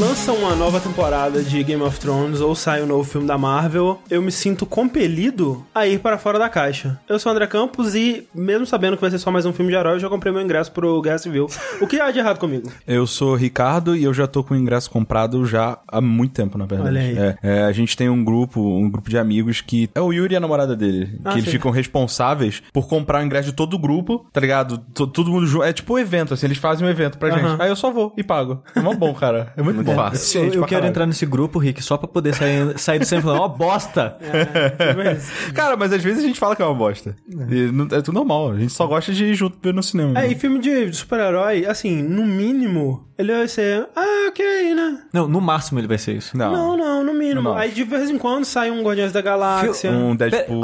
lança 0.00 0.32
uma 0.32 0.54
nova 0.56 0.80
temporada 0.80 1.42
de 1.42 1.62
Game 1.62 1.82
of 1.82 1.98
Thrones 2.00 2.40
ou 2.40 2.54
sai 2.54 2.82
um 2.82 2.86
novo 2.86 3.04
filme 3.04 3.26
da 3.26 3.36
Marvel, 3.38 4.00
eu 4.10 4.20
me 4.22 4.32
sinto 4.32 4.64
compelido 4.66 5.64
a 5.74 5.86
ir 5.86 5.98
para 6.00 6.18
fora 6.18 6.38
da 6.38 6.48
caixa. 6.48 6.98
Eu 7.08 7.18
sou 7.18 7.30
o 7.30 7.34
André 7.34 7.46
Campos 7.46 7.94
e, 7.94 8.26
mesmo 8.34 8.66
sabendo 8.66 8.96
que 8.96 9.00
vai 9.00 9.10
ser 9.10 9.18
só 9.18 9.30
mais 9.30 9.44
um 9.46 9.52
filme 9.52 9.70
de 9.70 9.76
herói, 9.76 9.94
eu 9.96 10.00
já 10.00 10.08
comprei 10.08 10.32
meu 10.32 10.42
ingresso 10.42 10.72
pro 10.72 11.00
Guerra 11.02 11.18
Civil. 11.18 11.46
O 11.80 11.86
que 11.86 12.00
há 12.00 12.10
de 12.10 12.18
errado 12.18 12.38
comigo? 12.38 12.70
Eu 12.86 13.06
sou 13.06 13.32
o 13.32 13.36
Ricardo 13.36 13.94
e 13.94 14.02
eu 14.04 14.12
já 14.14 14.26
tô 14.26 14.42
com 14.42 14.54
o 14.54 14.56
ingresso 14.56 14.90
comprado 14.90 15.44
já 15.46 15.78
há 15.86 16.00
muito 16.00 16.32
tempo, 16.32 16.56
na 16.58 16.66
verdade. 16.66 16.90
Olha 16.96 17.00
aí. 17.00 17.18
É, 17.18 17.38
é, 17.42 17.62
a 17.64 17.72
gente 17.72 17.96
tem 17.96 18.08
um 18.08 18.24
grupo, 18.24 18.60
um 18.60 18.90
grupo 18.90 19.08
de 19.10 19.18
amigos 19.18 19.60
que 19.60 19.88
é 19.94 20.00
o 20.00 20.12
Yuri 20.12 20.34
e 20.34 20.36
a 20.36 20.40
namorada 20.40 20.74
dele, 20.74 21.18
Ah, 21.24 21.30
que 21.32 21.36
eles 21.38 21.44
sim. 21.46 21.52
ficam 21.52 21.70
responsáveis 21.70 22.62
por 22.72 22.88
comprar 22.88 23.20
o 23.22 23.24
ingresso 23.24 23.50
de 23.50 23.54
todo 23.54 23.74
o 23.74 23.78
grupo, 23.78 24.26
tá 24.32 24.40
ligado? 24.40 24.78
To- 24.94 25.06
todo 25.06 25.30
mundo 25.30 25.46
junto. 25.46 25.64
É 25.64 25.72
tipo 25.72 25.94
um 25.94 25.98
evento, 25.98 26.34
assim, 26.34 26.46
eles 26.46 26.58
fazem 26.58 26.86
um 26.86 26.90
evento 26.90 27.18
pra 27.18 27.28
Aham. 27.28 27.50
gente. 27.50 27.62
Aí 27.62 27.68
eu 27.68 27.76
só 27.76 27.90
vou 27.90 28.12
e 28.16 28.22
pago. 28.24 28.62
É 28.74 28.80
mó 28.80 28.94
bom, 28.94 29.12
cara. 29.14 29.52
É 29.56 29.62
muito, 29.62 29.81
bom. 29.82 29.92
Eu, 29.92 30.44
eu 30.44 30.50
quero 30.52 30.66
caralho. 30.66 30.86
entrar 30.86 31.06
nesse 31.06 31.24
grupo, 31.26 31.58
Rick, 31.58 31.82
só 31.82 31.96
pra 31.96 32.08
poder 32.08 32.34
sair, 32.34 32.78
sair 32.78 32.98
do 32.98 33.04
sempre 33.04 33.24
falando, 33.24 33.40
ó, 33.42 33.48
bosta! 33.48 34.16
Cara, 35.54 35.76
mas 35.76 35.92
às 35.92 36.02
vezes 36.02 36.22
a 36.22 36.26
gente 36.26 36.38
fala 36.38 36.54
que 36.56 36.62
é 36.62 36.64
uma 36.64 36.74
bosta. 36.74 37.16
E 37.28 37.70
não- 37.72 37.86
é 37.90 38.00
tudo 38.02 38.12
normal. 38.14 38.52
A 38.52 38.58
gente 38.58 38.72
só 38.72 38.86
gosta 38.86 39.12
de 39.12 39.24
ir 39.24 39.34
junto 39.34 39.58
ver 39.62 39.74
no 39.74 39.82
cinema. 39.82 40.18
É, 40.20 40.26
e 40.30 40.34
filme 40.34 40.58
de 40.58 40.92
super-herói, 40.92 41.66
assim, 41.66 42.02
no 42.02 42.24
mínimo, 42.26 43.06
ele 43.22 43.32
vai 43.32 43.48
ser, 43.48 43.86
ah, 43.96 44.28
ok, 44.28 44.74
né? 44.74 44.98
Não, 45.12 45.26
no 45.26 45.40
máximo 45.40 45.78
ele 45.80 45.88
vai 45.88 45.98
ser 45.98 46.16
isso. 46.16 46.36
Não. 46.36 46.52
Não, 46.52 46.76
não, 46.76 47.04
no 47.04 47.14
mínimo. 47.14 47.42
Não. 47.42 47.56
Aí 47.56 47.70
de 47.70 47.84
vez 47.84 48.10
em 48.10 48.18
quando 48.18 48.44
sai 48.44 48.70
um 48.70 48.82
Guardiões 48.82 49.12
da 49.12 49.20
Galáxia. 49.20 49.90
Um 49.90 50.14
Deadpool. 50.14 50.62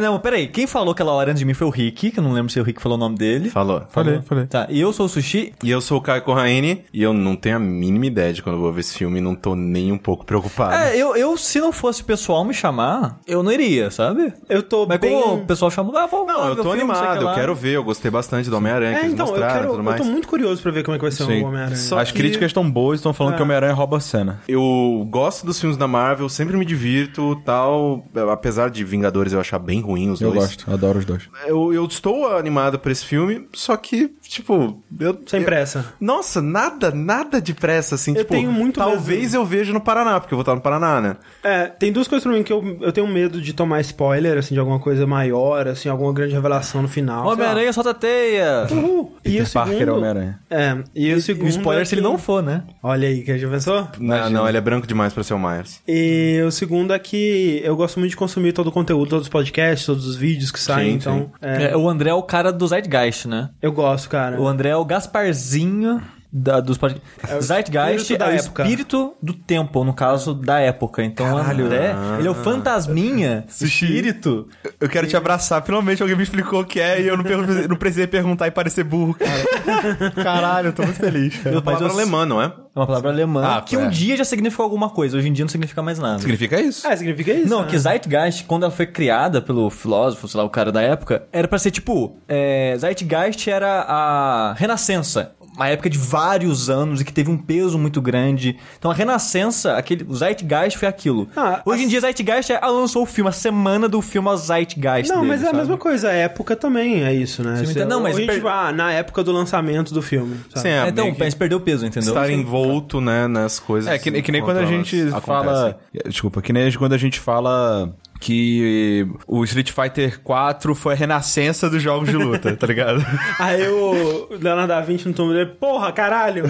Não, 0.00 0.18
peraí, 0.18 0.48
quem 0.48 0.66
falou 0.66 0.92
aquela 0.92 1.12
hora 1.12 1.30
antes 1.30 1.40
de 1.40 1.46
mim 1.46 1.54
foi 1.54 1.66
o 1.66 1.70
Rick, 1.70 2.10
que 2.10 2.18
eu 2.18 2.22
não 2.22 2.32
lembro 2.32 2.52
se 2.52 2.60
o 2.60 2.62
Rick 2.62 2.80
falou 2.80 2.96
o 2.96 3.00
nome 3.00 3.16
dele. 3.16 3.50
Falou. 3.50 3.82
Falei, 3.90 4.20
falei. 4.22 4.46
Tá, 4.46 4.66
e 4.68 4.80
eu 4.80 4.92
sou 4.92 5.06
o 5.06 5.08
Sushi. 5.08 5.52
E 5.62 5.70
eu 5.70 5.80
sou 5.80 5.98
o 5.98 6.00
Caio 6.00 6.22
Corraine 6.22 6.84
e 6.92 7.02
eu 7.02 7.12
não 7.12 7.36
tenho 7.36 7.56
a 7.56 7.58
mínima 7.58 8.06
ideia 8.06 8.32
de 8.32 8.42
quando 8.42 8.56
eu 8.56 8.60
vou 8.60 8.72
ver 8.72 8.80
esse 8.80 8.94
filme 8.94 9.18
e 9.18 9.20
não 9.20 9.34
tô 9.34 9.54
nem 9.54 9.92
um 9.92 9.98
pouco 9.98 10.24
preocupado. 10.24 10.74
É, 10.74 10.96
eu, 10.96 11.16
eu, 11.16 11.36
se 11.36 11.60
não 11.60 11.72
fosse 11.72 12.02
o 12.02 12.04
pessoal 12.04 12.44
me 12.44 12.54
chamar, 12.54 13.18
eu 13.26 13.42
não 13.42 13.52
iria, 13.52 13.90
sabe? 13.90 14.32
Eu 14.48 14.62
tô 14.62 14.86
Mas 14.86 14.98
bem... 14.98 15.20
como 15.20 15.34
o 15.36 15.46
pessoal 15.46 15.70
chamou, 15.70 15.96
ah, 15.96 16.06
vamos 16.06 16.26
lá 16.26 16.32
Não, 16.32 16.48
eu 16.48 16.56
tô 16.56 16.62
filme, 16.62 16.80
animado, 16.80 17.18
que 17.18 17.24
eu 17.24 17.34
quero 17.34 17.54
ver, 17.54 17.76
eu 17.76 17.84
gostei 17.84 18.10
bastante 18.10 18.50
do 18.50 18.56
Homem-Aranha 18.56 18.98
É, 18.98 19.06
então, 19.06 19.26
eu, 19.28 19.34
quero, 19.34 19.70
tudo 19.76 19.90
eu 19.90 19.96
tô 19.96 20.04
muito 20.04 20.28
curioso 20.28 20.62
pra 20.62 20.70
ver 20.70 20.82
como 20.82 20.94
é 20.94 20.98
que 20.98 21.04
vai 21.04 21.12
ser 21.12 21.24
Sim. 21.24 21.42
o 21.42 21.46
Homem-Aranha. 21.46 21.67
Só 21.76 21.98
As 21.98 22.10
que- 22.10 22.18
críticas 22.18 22.46
estão 22.46 22.68
boas, 22.70 22.98
estão 23.00 23.12
falando 23.12 23.34
É. 23.34 23.36
que 23.36 23.42
o 23.42 23.44
Homem-Aranha 23.44 23.72
rouba 23.74 23.96
a 23.96 24.00
cena. 24.00 24.40
Eu 24.48 25.06
gosto 25.10 25.44
dos 25.46 25.60
filmes 25.60 25.76
da 25.76 25.86
Marvel, 25.88 26.28
sempre 26.28 26.56
me 26.56 26.64
divirto 26.64 27.36
tal. 27.44 28.04
Apesar 28.32 28.70
de 28.70 28.84
Vingadores 28.84 29.32
eu 29.32 29.40
achar 29.40 29.58
bem 29.58 29.80
ruim 29.80 30.10
os 30.10 30.20
Eu 30.20 30.30
dois. 30.32 30.44
gosto, 30.56 30.72
adoro 30.72 30.98
os 30.98 31.04
dois. 31.04 31.28
Eu, 31.46 31.72
eu 31.72 31.84
estou 31.86 32.36
animado 32.36 32.78
pra 32.78 32.92
esse 32.92 33.04
filme, 33.04 33.46
só 33.52 33.76
que, 33.76 34.08
tipo. 34.22 34.82
Eu, 34.98 35.18
Sem 35.26 35.40
eu- 35.40 35.46
pressa. 35.46 35.92
Nossa, 36.00 36.40
nada, 36.42 36.90
nada 36.90 37.40
de 37.40 37.54
pressa, 37.54 37.94
assim. 37.94 38.12
Eu 38.12 38.18
tipo, 38.18 38.34
tenho 38.34 38.50
muito 38.52 38.78
Talvez 38.78 39.34
eu 39.34 39.44
veja 39.44 39.72
no 39.72 39.80
Paraná, 39.80 40.20
porque 40.20 40.34
eu 40.34 40.36
vou 40.36 40.42
estar 40.42 40.54
no 40.54 40.60
Paraná, 40.60 41.00
né? 41.00 41.16
É, 41.42 41.66
tem 41.66 41.92
duas 41.92 42.06
coisas 42.08 42.22
pra 42.24 42.32
mim 42.32 42.42
que 42.42 42.52
eu, 42.52 42.78
eu 42.80 42.92
tenho 42.92 43.06
medo 43.06 43.40
de 43.40 43.52
tomar 43.52 43.80
spoiler, 43.80 44.38
assim, 44.38 44.54
de 44.54 44.60
alguma 44.60 44.78
coisa 44.78 45.06
maior, 45.06 45.66
assim, 45.68 45.88
alguma 45.88 46.12
grande 46.12 46.34
revelação 46.34 46.82
no 46.82 46.88
final. 46.88 47.26
Homem-Aranha 47.26 47.72
solta 47.72 47.92
teia! 47.94 48.66
Uhul. 48.70 49.16
E 49.24 49.30
o 49.30 49.44
Peter 49.44 49.52
Parker 49.52 49.74
é 49.74 49.78
segundo... 49.78 49.96
Homem-Aranha. 49.96 50.40
É, 50.50 50.78
e 50.94 51.12
o 51.12 51.18
E 51.18 51.22
segundo... 51.52 51.56
o 51.56 51.60
spoiler 51.60 51.82
é 51.82 51.84
se 51.84 51.94
ele 51.94 52.02
que- 52.02 52.08
não 52.08 52.18
for, 52.18 52.42
né? 52.42 52.62
Olha 52.82 53.08
aí, 53.08 53.22
que 53.22 53.38
já 53.38 53.48
pensou? 53.48 53.88
Não, 53.98 54.30
não, 54.30 54.48
ele 54.48 54.58
é 54.58 54.60
branco 54.60 54.86
demais 54.86 55.12
pra 55.12 55.22
ser 55.22 55.34
o 55.34 55.38
Myers. 55.38 55.80
E 55.86 56.40
o 56.46 56.50
segundo 56.50 56.92
é 56.92 56.98
que 56.98 57.60
eu 57.64 57.76
gosto 57.76 57.98
muito 57.98 58.10
de 58.10 58.16
consumir 58.16 58.52
todo 58.52 58.68
o 58.68 58.72
conteúdo, 58.72 59.08
todos 59.10 59.24
os 59.26 59.28
podcasts, 59.28 59.86
todos 59.86 60.06
os 60.06 60.16
vídeos 60.16 60.50
que 60.50 60.60
saem, 60.60 60.90
Sim, 60.92 60.96
então 60.96 61.30
é, 61.42 61.72
É, 61.72 61.76
o 61.76 61.88
André 61.88 62.10
é 62.10 62.14
o 62.14 62.22
cara 62.22 62.52
do 62.52 62.66
Zeitgeist, 62.66 63.26
né? 63.26 63.50
eu 63.62 63.72
gosto, 63.72 64.08
cara. 64.08 64.40
O 64.40 64.46
André 64.46 64.70
é 64.70 64.76
o 64.76 64.84
Gasparzinho 64.84 66.00
da, 66.30 66.60
dos 66.60 66.76
podcasts. 66.76 67.36
o 67.38 67.40
Zeitgeist 67.40 68.10
é 68.12 68.16
o 68.18 68.30
época. 68.30 68.62
espírito 68.62 69.14
do 69.22 69.32
tempo, 69.32 69.82
no 69.84 69.94
caso 69.94 70.34
da 70.34 70.60
época. 70.60 71.02
Então 71.02 71.26
Caralho. 71.36 71.64
o 71.64 71.66
André, 71.66 71.92
Ah. 71.96 72.16
ele 72.18 72.28
é 72.28 72.30
o 72.30 72.34
fantasminha, 72.34 73.44
Sushi. 73.48 73.86
espírito. 73.86 74.48
Eu 74.80 74.88
quero 74.88 75.06
te 75.06 75.16
abraçar. 75.16 75.62
Finalmente 75.62 76.02
alguém 76.02 76.16
me 76.16 76.22
explicou 76.22 76.60
o 76.60 76.64
que 76.66 76.80
é 76.80 77.00
e 77.00 77.06
eu 77.08 77.16
não, 77.16 77.24
não 77.68 77.76
precisei 77.76 78.06
perguntar 78.06 78.46
e 78.46 78.50
parecer 78.50 78.84
burro, 78.84 79.14
cara. 79.14 80.12
Caralho, 80.22 80.68
eu 80.68 80.72
tô 80.72 80.82
muito 80.82 80.98
feliz. 80.98 81.44
É 81.44 81.50
uma 81.50 81.62
palavra 81.62 81.88
eu- 81.88 81.92
alemã, 81.92 82.26
não 82.26 82.42
é? 82.42 82.46
É 82.46 82.78
uma 82.78 82.86
palavra 82.86 83.10
alemã 83.10 83.56
Ah, 83.56 83.60
que 83.62 83.74
é. 83.74 83.78
um 83.78 83.88
dia 83.88 84.16
já 84.16 84.24
significou 84.24 84.62
alguma 84.62 84.88
coisa, 84.90 85.16
hoje 85.16 85.28
em 85.28 85.32
dia 85.32 85.44
não 85.44 85.48
significa 85.48 85.82
mais 85.82 85.98
nada. 85.98 86.18
Significa 86.20 86.60
isso? 86.60 86.86
Ah, 86.86 86.96
significa 86.96 87.32
isso? 87.32 87.48
Não, 87.48 87.62
né? 87.62 87.68
que 87.68 87.76
Zeitgeist, 87.78 88.44
quando 88.44 88.62
ela 88.64 88.70
foi 88.72 88.86
criada 88.86 89.40
pelo 89.40 89.68
filósofo, 89.70 90.28
sei 90.28 90.38
lá, 90.38 90.44
o 90.44 90.50
cara 90.50 90.70
da 90.70 90.80
época, 90.80 91.24
era 91.32 91.48
pra 91.48 91.58
ser 91.58 91.70
tipo. 91.72 92.16
É, 92.28 92.76
Zeitgeist 92.78 93.48
era 93.50 93.80
a 93.82 94.52
Renascença. 94.56 95.32
Uma 95.58 95.68
época 95.68 95.90
de 95.90 95.98
vários 95.98 96.70
anos 96.70 97.00
e 97.00 97.04
que 97.04 97.12
teve 97.12 97.30
um 97.30 97.36
peso 97.36 97.76
muito 97.76 98.00
grande. 98.00 98.56
Então 98.78 98.90
a 98.90 98.94
Renascença, 98.94 99.74
aquele, 99.76 100.04
o 100.08 100.14
Zeitgeist 100.14 100.78
foi 100.78 100.86
aquilo. 100.86 101.28
Ah, 101.36 101.62
Hoje 101.66 101.82
em 101.82 101.88
dia, 101.88 102.00
Zeitgeist 102.00 102.52
é, 102.52 102.58
ah, 102.62 102.68
lançou 102.68 103.02
o 103.02 103.06
filme, 103.06 103.28
a 103.28 103.32
semana 103.32 103.88
do 103.88 104.00
filme 104.00 104.28
é 104.28 104.30
o 104.30 104.36
Zeitgeist. 104.36 105.08
Não, 105.10 105.16
dele, 105.22 105.28
mas 105.28 105.40
é 105.40 105.44
a 105.44 105.46
sabe? 105.46 105.58
mesma 105.58 105.76
coisa, 105.76 106.08
a 106.10 106.12
época 106.12 106.54
também 106.54 107.02
é 107.02 107.12
isso, 107.12 107.42
né? 107.42 107.56
Você 107.56 107.64
entende? 107.72 107.84
Não, 107.86 108.00
mas 108.00 108.14
hoje, 108.14 108.26
per- 108.26 108.36
tipo, 108.36 108.46
ah, 108.48 108.70
na 108.72 108.92
época 108.92 109.24
do 109.24 109.32
lançamento 109.32 109.92
do 109.92 110.00
filme. 110.00 110.36
sabe? 110.54 110.60
Sim, 110.62 110.68
é, 110.68 110.84
É, 110.84 110.88
então, 110.90 111.12
mas 111.18 111.34
perdeu 111.34 111.58
peso, 111.60 111.84
entendeu? 111.84 112.10
estar 112.10 112.30
envolto, 112.30 113.00
né, 113.00 113.26
nas 113.26 113.58
coisas. 113.58 113.90
É, 113.92 113.98
que, 113.98 114.22
que 114.22 114.30
nem 114.30 114.40
quando 114.40 114.58
a 114.58 114.64
gente 114.66 114.98
elas 115.00 115.24
fala. 115.24 115.78
Desculpa, 116.06 116.40
que 116.40 116.52
nem 116.52 116.70
quando 116.72 116.92
a 116.92 116.98
gente 116.98 117.18
fala 117.18 117.92
que 118.20 119.06
o 119.26 119.44
Street 119.44 119.70
Fighter 119.70 120.20
4 120.20 120.74
foi 120.74 120.94
a 120.94 120.96
renascença 120.96 121.70
dos 121.70 121.82
jogos 121.82 122.08
de 122.08 122.16
luta, 122.16 122.56
tá 122.56 122.66
ligado? 122.66 123.04
Aí 123.38 123.66
o 123.68 124.28
Leonardo 124.40 124.68
da 124.68 124.80
Vinci 124.80 125.06
no 125.08 125.14
Tomb 125.14 125.34
Raider, 125.34 125.54
porra, 125.56 125.92
caralho! 125.92 126.44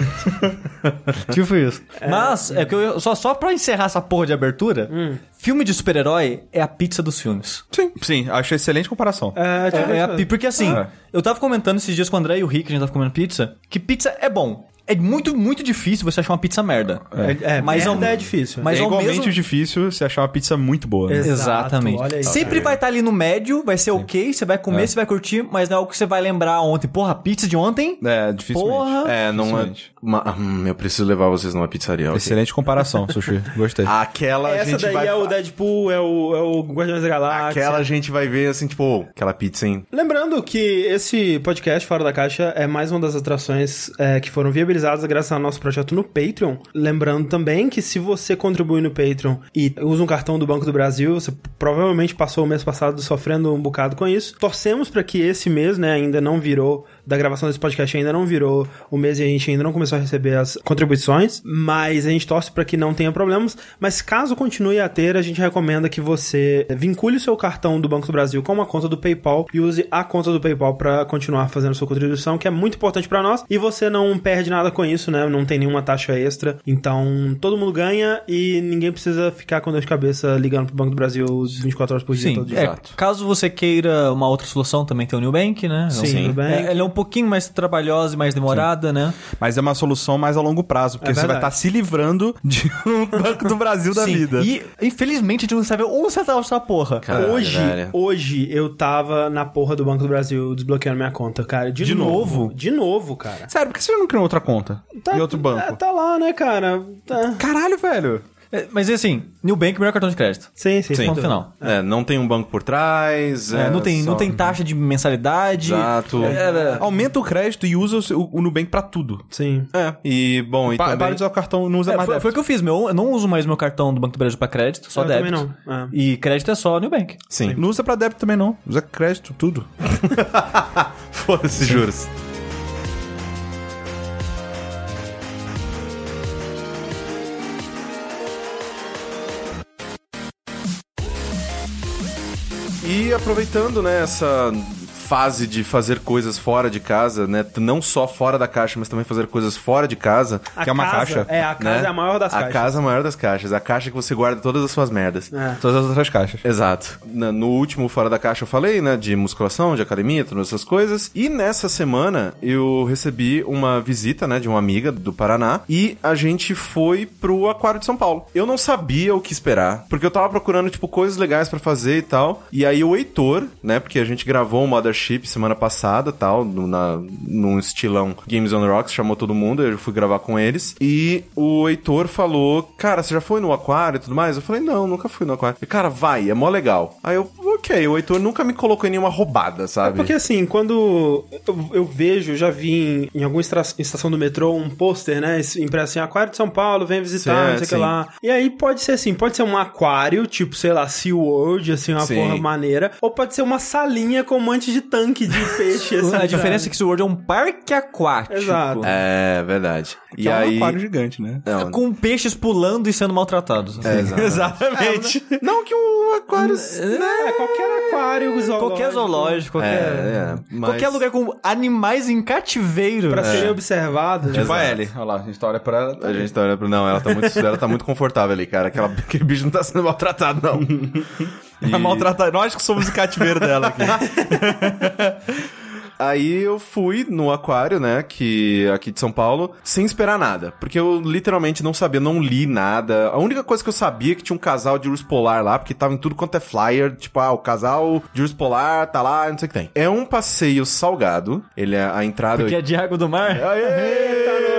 Tipo 1.31 1.55
isso. 1.55 1.81
Mas, 2.09 2.51
é 2.51 2.65
que 2.65 2.73
eu, 2.73 2.99
só, 2.99 3.13
só 3.15 3.33
pra 3.33 3.53
encerrar 3.53 3.85
essa 3.85 4.01
porra 4.01 4.25
de 4.25 4.33
abertura, 4.33 4.89
Hum. 4.91 5.17
filme 5.37 5.63
de 5.63 5.73
super-herói 5.73 6.43
é 6.51 6.61
a 6.61 6.67
pizza 6.67 7.01
dos 7.03 7.19
filmes. 7.19 7.63
Sim, 7.71 7.91
sim, 8.01 8.27
acho 8.29 8.55
excelente 8.55 8.89
comparação. 8.89 9.33
É, 9.35 9.71
tipo, 9.71 9.91
É, 9.91 9.97
é 9.97 10.01
a 10.03 10.25
porque 10.27 10.47
assim, 10.47 10.69
Ah. 10.71 10.87
eu 11.13 11.21
tava 11.21 11.39
comentando 11.39 11.77
esses 11.77 11.95
dias 11.95 12.09
com 12.09 12.15
o 12.15 12.19
André 12.19 12.39
e 12.39 12.43
o 12.43 12.47
Rick, 12.47 12.67
a 12.67 12.71
gente 12.71 12.79
tava 12.79 12.91
comendo 12.91 13.11
pizza, 13.11 13.55
que 13.69 13.79
pizza 13.79 14.15
é 14.19 14.29
bom. 14.29 14.67
É 14.89 14.95
muito, 14.95 15.35
muito 15.37 15.63
difícil 15.63 16.03
você 16.09 16.19
achar 16.19 16.33
uma 16.33 16.39
pizza 16.39 16.63
merda. 16.63 16.99
É, 17.43 17.57
é, 17.57 17.61
Mas 17.61 17.85
merda 17.85 18.05
ao- 18.07 18.13
é 18.13 18.15
difícil. 18.15 18.63
mas 18.63 18.77
é 18.77 18.81
ao 18.81 18.87
igualmente 18.87 19.17
mesmo- 19.19 19.31
difícil 19.31 19.91
você 19.91 20.03
achar 20.05 20.21
uma 20.23 20.27
pizza 20.27 20.57
muito 20.57 20.87
boa. 20.87 21.09
né? 21.09 21.17
Exatamente. 21.17 22.01
olha 22.01 22.17
aí. 22.17 22.23
Sempre 22.23 22.59
vai 22.59 22.73
estar 22.75 22.87
ali 22.87 23.01
no 23.01 23.11
médio, 23.11 23.63
vai 23.63 23.77
ser 23.77 23.91
ok, 23.91 24.33
você 24.33 24.45
vai 24.45 24.57
comer, 24.57 24.87
você 24.87 24.95
vai 24.95 25.05
curtir, 25.05 25.45
mas 25.51 25.69
não 25.69 25.75
é 25.75 25.77
algo 25.77 25.91
que 25.91 25.97
você 25.97 26.05
vai 26.07 26.19
lembrar 26.21 26.59
ontem. 26.61 26.87
Porra, 26.87 27.13
pizza 27.13 27.47
de 27.47 27.55
ontem? 27.55 27.97
É, 28.03 28.31
dificilmente. 28.33 28.71
Porra. 28.75 29.03
É, 29.11 29.31
não 29.31 29.59
é. 29.59 29.69
Uma- 30.01 30.35
hum, 30.37 30.63
eu 30.65 30.73
preciso 30.73 31.05
levar 31.05 31.29
vocês 31.29 31.53
numa 31.53 31.67
pizzaria. 31.67 32.11
Excelente 32.15 32.51
comparação, 32.53 33.07
Sushi. 33.09 33.41
Gostei. 33.55 33.85
Aquela 33.87 34.49
Essa 34.55 34.71
gente 34.71 34.81
daí 34.81 34.93
vai. 34.93 35.07
é 35.07 35.13
o 35.13 35.27
Deadpool, 35.27 35.91
é 35.91 35.99
o, 35.99 36.35
é 36.35 36.41
o 36.41 36.61
Guardiões 36.63 37.03
da 37.03 37.09
Galáxia. 37.09 37.61
Aquela 37.61 37.83
gente 37.83 38.09
vai 38.09 38.27
ver 38.27 38.47
assim, 38.49 38.65
tipo, 38.65 39.05
aquela 39.09 39.33
pizza, 39.33 39.67
hein? 39.67 39.85
Lembrando 39.91 40.41
que 40.41 40.57
esse 40.57 41.37
podcast 41.39 41.87
Fora 41.87 42.03
da 42.03 42.11
Caixa 42.11 42.53
é 42.55 42.65
mais 42.65 42.91
uma 42.91 42.99
das 42.99 43.15
atrações 43.15 43.91
é, 43.99 44.19
que 44.19 44.31
foram 44.31 44.51
viabilizadas 44.51 44.78
graças 45.07 45.31
ao 45.31 45.39
nosso 45.39 45.59
projeto 45.59 45.95
no 45.95 46.03
Patreon. 46.03 46.57
Lembrando 46.73 47.27
também 47.27 47.69
que 47.69 47.81
se 47.81 47.99
você 47.99 48.35
contribui 48.35 48.81
no 48.81 48.91
Patreon 48.91 49.37
e 49.55 49.73
usa 49.81 50.03
um 50.03 50.07
cartão 50.07 50.37
do 50.37 50.47
Banco 50.47 50.65
do 50.65 50.73
Brasil, 50.73 51.15
você 51.15 51.33
provavelmente 51.57 52.15
passou 52.15 52.43
o 52.43 52.47
mês 52.47 52.63
passado 52.63 53.01
sofrendo 53.01 53.53
um 53.53 53.61
bocado 53.61 53.95
com 53.95 54.07
isso. 54.07 54.37
Torcemos 54.39 54.89
para 54.89 55.03
que 55.03 55.19
esse 55.19 55.49
mês, 55.49 55.77
né, 55.77 55.93
ainda 55.93 56.21
não 56.21 56.39
virou, 56.39 56.85
da 57.09 57.17
gravação 57.17 57.49
desse 57.49 57.59
podcast 57.59 57.97
ainda 57.97 58.13
não 58.13 58.23
virou 58.23 58.67
o 58.91 58.97
mês 58.97 59.19
e 59.19 59.23
a 59.23 59.25
gente 59.25 59.49
ainda 59.49 59.63
não 59.63 59.73
começou 59.73 59.97
a 59.97 60.01
receber 60.01 60.35
as 60.37 60.57
contribuições, 60.63 61.41
mas 61.43 62.05
a 62.05 62.11
gente 62.11 62.27
torce 62.27 62.51
para 62.51 62.63
que 62.63 62.77
não 62.77 62.93
tenha 62.93 63.11
problemas. 63.11 63.57
Mas 63.79 63.99
caso 63.99 64.35
continue 64.35 64.79
a 64.79 64.87
ter, 64.87 65.17
a 65.17 65.21
gente 65.21 65.41
recomenda 65.41 65.89
que 65.89 65.99
você 65.99 66.67
vincule 66.69 67.17
o 67.17 67.19
seu 67.19 67.35
cartão 67.35 67.81
do 67.81 67.89
Banco 67.89 68.05
do 68.05 68.13
Brasil 68.13 68.43
com 68.43 68.53
uma 68.53 68.65
conta 68.65 68.87
do 68.87 68.95
PayPal 68.95 69.47
e 69.51 69.59
use 69.59 69.87
a 69.89 70.03
conta 70.03 70.31
do 70.31 70.39
PayPal 70.39 70.75
para 70.75 71.03
continuar 71.05 71.49
fazendo 71.49 71.73
sua 71.73 71.87
contribuição, 71.87 72.37
que 72.37 72.47
é 72.47 72.51
muito 72.51 72.75
importante 72.75 73.09
para 73.09 73.23
nós. 73.23 73.43
E 73.49 73.57
você 73.57 73.89
não 73.89 74.15
perde 74.19 74.51
nada 74.51 74.69
com 74.69 74.85
isso, 74.85 75.09
né? 75.09 75.27
Não 75.27 75.45
tem 75.45 75.57
nenhuma 75.57 75.81
taxa 75.81 76.13
extra. 76.13 76.59
Então 76.67 77.35
todo 77.41 77.57
mundo 77.57 77.71
ganha 77.71 78.21
e 78.27 78.61
ninguém 78.61 78.91
precisa 78.91 79.31
ficar 79.31 79.61
com 79.61 79.71
dor 79.71 79.81
de 79.81 79.87
cabeça 79.87 80.37
ligando 80.37 80.67
pro 80.67 80.75
Banco 80.75 80.91
do 80.91 80.95
Brasil 80.95 81.25
24 81.25 81.95
horas 81.95 82.03
por 82.03 82.15
dia 82.15 82.29
Sim, 82.29 82.35
todo 82.35 82.47
dia. 82.47 82.59
é, 82.59 82.75
caso 82.95 83.25
você 83.25 83.49
queira 83.49 84.13
uma 84.13 84.27
outra 84.27 84.45
solução, 84.45 84.85
também 84.85 85.07
tem 85.07 85.17
o 85.17 85.21
New 85.21 85.31
Bank, 85.31 85.67
né? 85.67 85.89
Sim, 85.89 86.27
Nubank. 86.27 86.53
É, 86.53 86.71
ela 86.71 86.79
é 86.79 86.83
um 86.83 86.89
pouquinho 87.03 87.27
mais 87.27 87.47
trabalhosa 87.47 88.15
e 88.15 88.17
mais 88.17 88.33
demorada, 88.33 88.91
né? 88.91 89.13
Mas 89.39 89.57
é 89.57 89.61
uma 89.61 89.73
solução 89.73 90.17
mais 90.17 90.35
a 90.35 90.41
longo 90.41 90.63
prazo, 90.63 90.97
porque 90.99 91.11
É 91.11 91.13
você 91.13 91.25
vai 91.27 91.37
estar 91.37 91.51
se 91.51 91.69
livrando 91.69 92.35
de 92.43 92.69
um 92.85 93.05
Banco 93.05 93.47
do 93.47 93.55
Brasil 93.55 93.93
da 93.93 94.03
Sim, 94.03 94.13
vida. 94.13 94.41
E, 94.41 94.63
infelizmente, 94.81 95.41
a 95.41 95.43
gente 95.43 95.55
não 95.55 95.63
sabe 95.63 95.83
um 95.83 96.09
centavo 96.09 96.41
dessa 96.41 96.59
porra. 96.59 96.99
Caralho, 96.99 97.31
hoje, 97.33 97.57
velho. 97.57 97.89
hoje 97.93 98.47
eu 98.51 98.75
tava 98.75 99.29
na 99.29 99.45
porra 99.45 99.75
do 99.75 99.85
Banco 99.85 100.03
do 100.03 100.09
Brasil 100.09 100.53
desbloqueando 100.55 100.97
minha 100.97 101.11
conta, 101.11 101.43
cara. 101.43 101.71
De, 101.71 101.85
De 101.85 101.95
novo? 101.95 102.41
novo? 102.43 102.53
De 102.53 102.71
novo, 102.71 103.15
cara. 103.15 103.47
Sério, 103.47 103.67
por 103.71 103.77
que 103.77 103.83
você 103.83 103.91
não 103.95 104.07
criou 104.07 104.23
outra 104.23 104.41
conta? 104.41 104.83
Tá, 105.03 105.17
e 105.17 105.21
outro 105.21 105.37
banco? 105.37 105.59
é, 105.59 105.71
tá 105.71 105.91
lá, 105.91 106.19
né, 106.19 106.33
cara? 106.33 106.83
Tá. 107.05 107.33
Caralho, 107.37 107.77
velho. 107.77 108.21
É, 108.51 108.65
mas 108.71 108.89
assim, 108.89 109.23
New 109.43 109.55
Bank, 109.55 109.79
melhor 109.79 109.91
cartão 109.91 110.09
de 110.09 110.15
crédito. 110.15 110.49
Sim, 110.55 110.81
sim. 110.81 110.95
Ponto 110.95 111.13
sem 111.15 111.23
final. 111.23 111.53
É, 111.61 111.81
não 111.83 112.03
tem 112.03 112.17
um 112.17 112.27
banco 112.27 112.49
por 112.49 112.63
trás. 112.63 113.53
É, 113.53 113.69
não, 113.69 113.79
tem, 113.79 114.03
só- 114.03 114.09
não 114.09 114.17
tem 114.17 114.31
taxa 114.31 114.63
de 114.63 114.73
mensalidade. 114.73 115.71
Exato. 115.73 116.23
Era- 116.23 116.77
Aumenta 116.79 117.19
o 117.19 117.23
crédito 117.23 117.67
e 117.67 117.75
usa 117.75 117.97
o, 117.97 118.01
seu- 118.01 118.27
o 118.31 118.41
Nubank 118.41 118.65
pra 118.69 118.81
tudo. 118.81 119.23
Sim. 119.29 119.67
É, 119.73 119.93
e 120.03 120.41
bom, 120.49 120.73
e 120.73 120.77
Pa- 120.77 120.85
também... 120.85 120.97
Para 120.99 121.09
de 121.09 121.15
usar 121.17 121.27
o 121.27 121.29
cartão, 121.29 121.69
não 121.69 121.79
usa 121.79 121.93
É, 121.93 121.97
mais 121.97 122.09
foi, 122.09 122.19
foi 122.19 122.31
o 122.31 122.33
que 122.33 122.39
eu 122.39 122.43
fiz, 122.43 122.59
meu. 122.61 122.87
Eu 122.87 122.93
não 122.93 123.11
uso 123.11 123.27
mais 123.27 123.45
meu 123.45 123.55
cartão 123.55 123.93
do 123.93 123.99
Banco 124.01 124.13
do 124.13 124.19
Brasil 124.19 124.37
pra 124.39 124.47
crédito, 124.47 124.91
só 124.91 125.03
Eu 125.03 125.07
débito. 125.07 125.35
também 125.37 125.55
não. 125.67 125.73
É. 125.83 125.87
E 125.93 126.17
crédito 126.17 126.49
é 126.49 126.55
só 126.55 126.79
New 126.79 126.89
Bank. 126.89 127.17
Sim. 127.29 127.53
Não 127.55 127.69
usa 127.69 127.83
pra 127.83 127.93
débito 127.95 128.19
também 128.19 128.35
não. 128.35 128.57
Usa 128.67 128.81
crédito, 128.81 129.33
tudo. 129.37 129.63
Foda-se, 131.11 131.65
juros. 131.65 132.07
Aproveitando, 143.13 143.81
né, 143.81 144.03
essa 144.03 144.51
fase 145.09 145.47
de 145.47 145.63
fazer 145.63 145.99
coisas 145.99 146.37
fora 146.37 146.69
de 146.69 146.79
casa, 146.79 147.25
né, 147.25 147.43
não 147.57 147.81
só 147.81 148.07
fora 148.07 148.37
da 148.37 148.47
caixa, 148.47 148.77
mas 148.77 148.87
também 148.87 149.03
fazer 149.03 149.25
coisas 149.25 149.57
fora 149.57 149.87
de 149.87 149.95
casa, 149.95 150.39
A 150.55 150.63
Que 150.63 150.69
é 150.69 150.73
uma 150.73 150.85
casa- 150.85 150.97
caixa, 150.97 151.25
É, 151.27 151.43
a 151.43 151.55
casa 151.55 151.79
né? 151.81 151.85
é 151.85 151.89
a 151.89 151.93
maior 151.93 152.19
das 152.19 152.31
a 152.33 152.37
caixas. 152.37 152.53
casa 152.53 152.77
é 152.77 152.79
a 152.79 152.83
maior 152.83 153.01
das 153.03 153.15
caixas, 153.15 153.51
a 153.51 153.59
caixa 153.59 153.89
que 153.89 153.95
você 153.95 154.13
guarda 154.13 154.39
todas 154.41 154.63
as 154.63 154.69
suas 154.71 154.89
merdas. 154.91 155.33
É. 155.33 155.55
Todas 155.59 155.77
as 155.77 155.85
outras 155.87 156.09
caixas. 156.09 156.41
Exato. 156.45 156.99
Na- 157.05 157.31
No 157.31 157.47
último 157.47 157.87
Fora 157.89 158.09
da 158.09 158.19
Caixa 158.19 158.43
eu 158.43 158.47
falei, 158.47 158.81
né, 158.81 158.95
de 158.97 159.15
musculação, 159.15 159.75
de 159.75 159.81
academia, 159.81 160.23
todas 160.25 160.47
essas 160.47 160.63
coisas. 160.63 161.09
E 161.15 161.27
nessa 161.29 161.67
semana 161.69 162.33
eu 162.41 162.83
recebi 162.83 163.43
uma 163.47 163.79
visita, 163.81 164.27
né, 164.27 164.39
de 164.39 164.47
uma 164.47 164.59
amiga 164.59 164.91
do 164.91 165.11
Paraná 165.13 165.61
e 165.69 165.97
a 166.03 166.13
gente 166.15 166.53
foi 166.53 167.05
pro 167.05 167.49
Aquário 167.49 167.79
de 167.79 167.85
São 167.85 167.97
Paulo. 167.97 168.25
Eu 168.35 168.45
não 168.45 168.57
sabia 168.57 169.15
o 169.15 169.21
que 169.21 169.31
esperar, 169.33 169.85
porque 169.89 170.05
eu 170.05 170.11
tava 170.11 170.29
procurando, 170.29 170.69
tipo, 170.69 170.87
coisas 170.87 171.17
legais 171.17 171.47
pra 171.49 171.57
fazer 171.59 171.97
e 171.97 172.01
tal. 172.01 172.43
E 172.51 172.65
aí 172.65 172.83
o 172.83 172.95
Heitor, 172.95 173.45
né, 173.63 173.79
porque 173.79 173.99
a 173.99 174.05
gente 174.05 174.25
gravou 174.25 174.63
o 174.63 174.67
Mothership 174.99 175.25
semana 175.27 175.55
passada 175.55 176.11
tal, 176.11 176.43
no, 176.43 176.67
na, 176.67 176.99
num 177.25 177.57
estilão 177.57 178.15
Games 178.27 178.51
on 178.53 178.61
the 178.61 178.67
Rocks, 178.67 178.93
chamou 178.93 179.15
todo 179.15 179.33
mundo, 179.33 179.63
eu 179.63 179.77
fui 179.77 179.93
gravar 179.93 180.19
com 180.19 180.37
eles. 180.37 180.75
E 180.79 181.23
o 181.35 181.67
Heitor 181.69 182.07
falou, 182.07 182.63
cara, 182.77 183.01
você 183.01 183.13
já 183.13 183.21
foi 183.21 183.39
no 183.39 183.53
aquário 183.53 183.97
e 183.97 183.99
tudo 183.99 184.15
mais? 184.15 184.35
Eu 184.35 184.41
falei, 184.41 184.61
não, 184.61 184.87
nunca 184.87 185.07
fui 185.07 185.25
no 185.25 185.33
aquário. 185.33 185.57
Ele, 185.59 185.67
cara, 185.67 185.89
vai, 185.89 186.29
é 186.29 186.33
mó 186.33 186.49
legal. 186.49 186.97
Aí 187.03 187.15
eu, 187.15 187.29
ok, 187.37 187.87
o 187.87 187.97
Heitor 187.97 188.19
nunca 188.19 188.43
me 188.43 188.53
colocou 188.53 188.87
em 188.87 188.91
nenhuma 188.91 189.09
roubada, 189.09 189.67
sabe? 189.67 189.97
Porque 189.97 190.13
assim, 190.13 190.45
quando 190.45 191.25
eu, 191.31 191.69
eu 191.73 191.85
vejo, 191.85 192.35
já 192.35 192.49
vi 192.49 193.09
em, 193.13 193.19
em 193.21 193.23
alguma 193.23 193.41
estação 193.41 194.11
do 194.11 194.17
metrô 194.17 194.53
um 194.53 194.69
pôster, 194.69 195.21
né? 195.21 195.39
Impresso 195.57 195.91
assim, 195.91 195.99
Aquário 195.99 196.31
de 196.31 196.37
São 196.37 196.49
Paulo, 196.49 196.85
vem 196.85 197.01
visitar, 197.01 197.45
Sim, 197.45 197.51
não 197.51 197.57
sei 197.57 197.65
o 197.65 197.69
que 197.69 197.75
lá. 197.75 198.09
E 198.21 198.29
aí 198.29 198.49
pode 198.49 198.81
ser 198.81 198.93
assim, 198.93 199.13
pode 199.13 199.35
ser 199.35 199.43
um 199.43 199.57
aquário, 199.57 200.25
tipo, 200.27 200.55
sei 200.55 200.73
lá, 200.73 200.87
SeaWorld, 200.87 201.71
assim, 201.71 201.93
uma 201.93 202.01
Sim. 202.01 202.15
porra 202.15 202.37
maneira. 202.37 202.91
Ou 203.01 203.11
pode 203.11 203.33
ser 203.33 203.41
uma 203.41 203.59
salinha 203.59 204.23
com 204.23 204.37
um 204.37 204.41
monte 204.41 204.71
de 204.71 204.81
tanque 204.89 205.27
de 205.27 205.39
peixe, 205.57 205.95
assim. 205.99 206.15
a 206.15 206.25
diferença 206.25 206.67
é 206.67 206.69
que 206.69 206.75
SeaWorld 206.77 207.01
é 207.01 207.05
um 207.05 207.15
parque 207.15 207.73
aquático. 207.73 208.33
Exato. 208.35 208.81
É, 208.83 209.43
verdade. 209.43 209.97
Que 210.15 210.23
e 210.23 210.27
é 210.27 210.31
um 210.31 210.37
aí... 210.37 210.57
aquário 210.57 210.79
gigante, 210.79 211.21
né? 211.21 211.41
Não, 211.45 211.71
Com 211.71 211.93
peixes 211.93 212.33
pulando 212.33 212.89
e 212.89 212.93
sendo 212.93 213.13
maltratados. 213.13 213.79
assim. 213.79 213.87
é, 213.87 213.99
exato. 214.01 214.21
Exatamente. 214.63 215.25
Não 215.41 215.63
que 215.63 215.73
um 215.75 216.15
aquário... 216.17 216.55
É, 216.55 217.31
qualquer 217.33 217.87
aquário 217.87 218.31
zoológico. 218.41 218.59
Qualquer 218.59 218.91
zoológico, 218.91 219.51
qualquer. 219.57 219.69
É, 219.69 220.33
é, 220.33 220.35
mas- 220.51 220.69
Qualquer 220.71 220.89
lugar 220.89 221.11
com 221.11 221.37
animais 221.43 222.09
em 222.09 222.21
cativeiro. 222.21 223.09
Pra 223.09 223.23
serem 223.23 223.49
observados. 223.49 224.33
Tipo 224.33 224.51
a 224.51 224.65
Ellie. 224.65 224.89
Olha 224.95 225.03
lá, 225.05 225.15
a 225.15 225.19
gente 225.23 225.45
olha 225.45 225.59
pra 225.59 225.77
ela. 225.77 225.99
A 226.01 226.13
gente 226.13 226.33
tá 226.33 226.41
olhando 226.41 226.57
pro... 226.57 226.67
Não, 226.69 226.87
ela 226.87 226.99
tá 227.01 227.13
muito, 227.13 227.39
ela 227.39 227.57
tá 227.57 227.67
muito 227.67 227.85
confortável 227.85 228.33
ali, 228.33 228.45
cara. 228.45 228.67
Aquela, 228.69 228.87
aquele 228.97 229.23
bicho 229.23 229.43
não 229.43 229.51
tá 229.51 229.63
sendo 229.63 229.83
maltratado, 229.83 230.39
não. 230.41 230.59
É 231.61 231.77
maltratada. 231.77 232.31
Nós 232.31 232.55
que 232.55 232.61
somos 232.61 232.87
o 232.87 232.93
cativeiro 232.93 233.39
dela 233.39 233.67
aqui. 233.67 233.81
Aí 235.99 236.41
eu 236.41 236.57
fui 236.57 237.05
no 237.09 237.29
aquário, 237.29 237.77
né, 237.77 238.01
que 238.01 238.65
aqui 238.73 238.89
de 238.89 239.01
São 239.01 239.11
Paulo, 239.11 239.51
sem 239.61 239.83
esperar 239.83 240.17
nada, 240.17 240.53
porque 240.57 240.79
eu 240.79 241.01
literalmente 241.01 241.61
não 241.61 241.73
sabia, 241.73 241.99
não 241.99 242.21
li 242.21 242.45
nada. 242.45 243.09
A 243.09 243.17
única 243.17 243.43
coisa 243.43 243.61
que 243.61 243.67
eu 243.67 243.73
sabia 243.73 244.13
é 244.13 244.15
que 244.15 244.23
tinha 244.23 244.33
um 244.33 244.39
casal 244.39 244.79
de 244.79 244.87
urso 244.87 245.05
polar 245.05 245.43
lá, 245.43 245.59
porque 245.59 245.73
tava 245.73 245.93
em 245.93 245.97
tudo 245.97 246.15
quanto 246.15 246.35
é 246.37 246.39
flyer, 246.39 246.95
tipo, 246.95 247.19
ah, 247.19 247.33
o 247.33 247.37
casal 247.37 248.01
de 248.13 248.21
urso 248.21 248.33
polar 248.33 248.87
tá 248.87 249.01
lá, 249.01 249.29
não 249.29 249.37
sei 249.37 249.47
o 249.47 249.49
que 249.49 249.59
tem. 249.59 249.69
É 249.75 249.89
um 249.89 250.05
passeio 250.05 250.65
salgado, 250.65 251.43
ele 251.57 251.75
é 251.75 251.83
a 251.83 252.05
entrada 252.05 252.45
Que 252.45 252.55
é 252.55 252.61
de 252.61 252.77
água 252.77 252.97
do 252.97 253.09
mar. 253.09 253.35
Eita, 253.35 254.31
nós. 254.39 254.58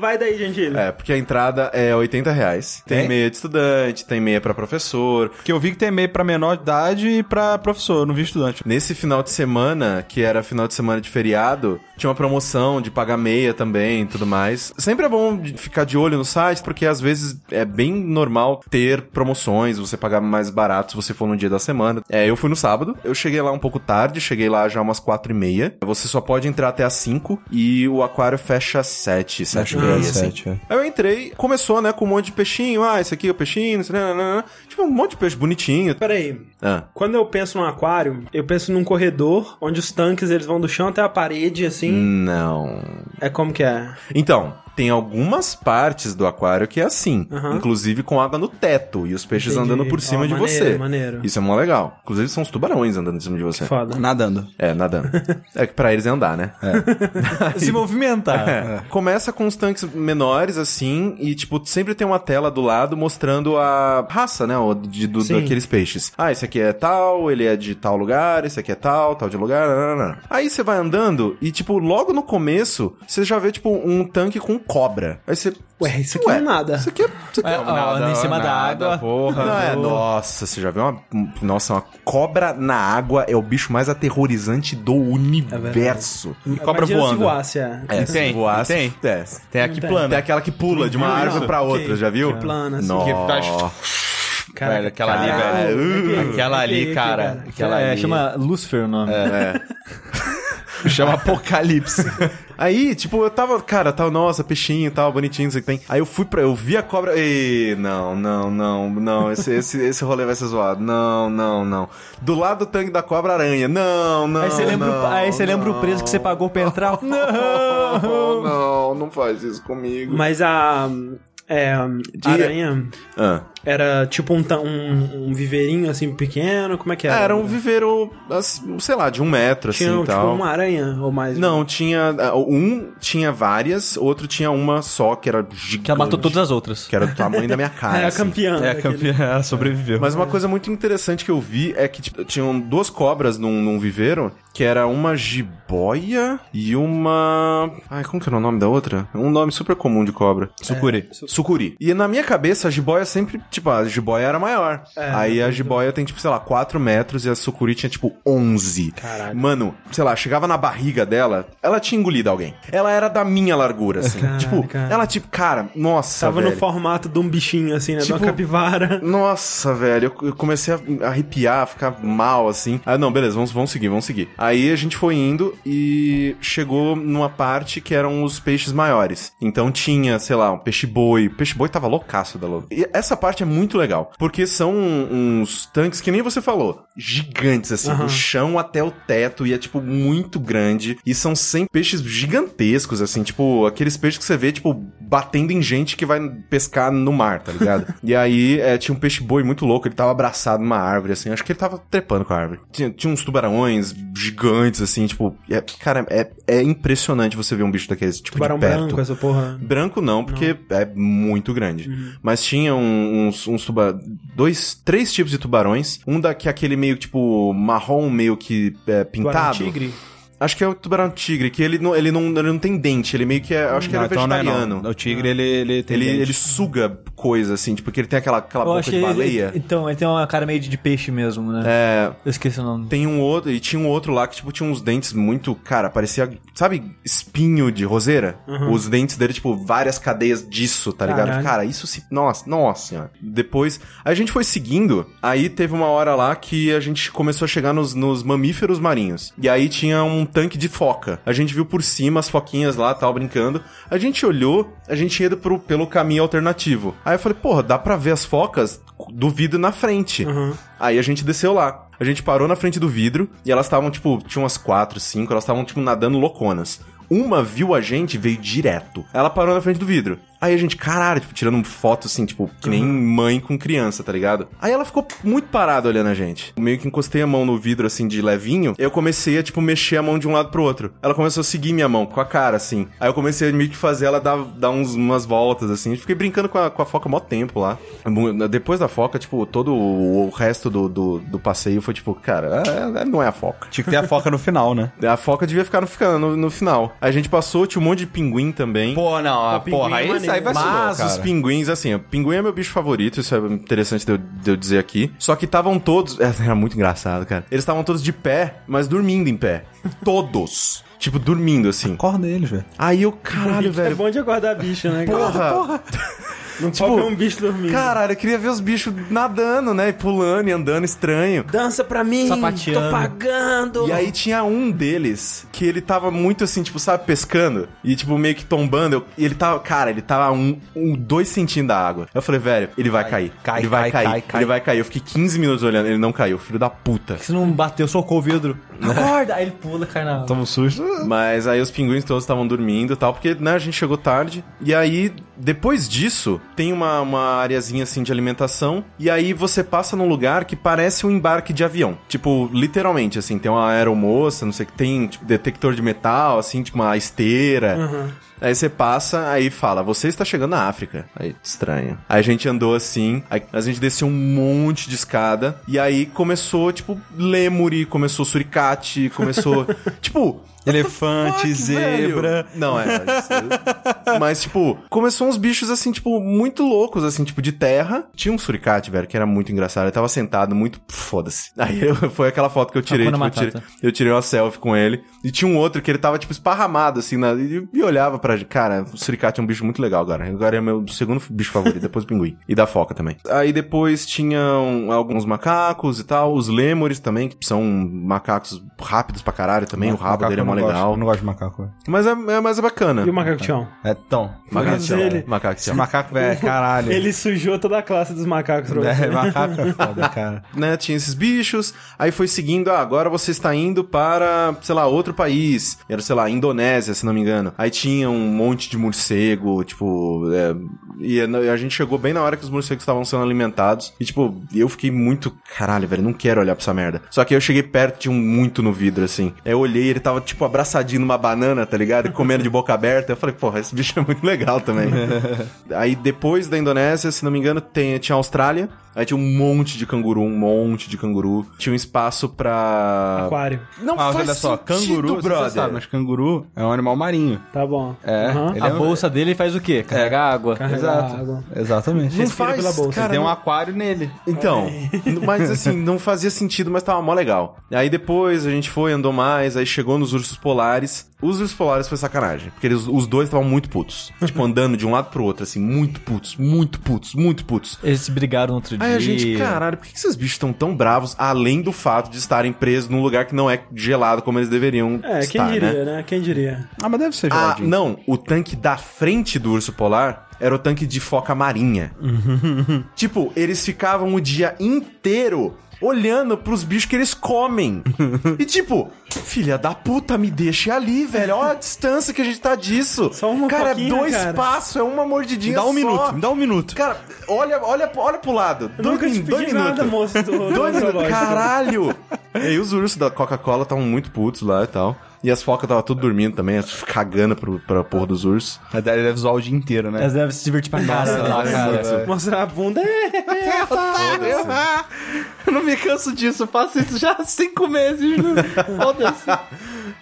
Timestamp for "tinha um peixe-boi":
198.78-199.42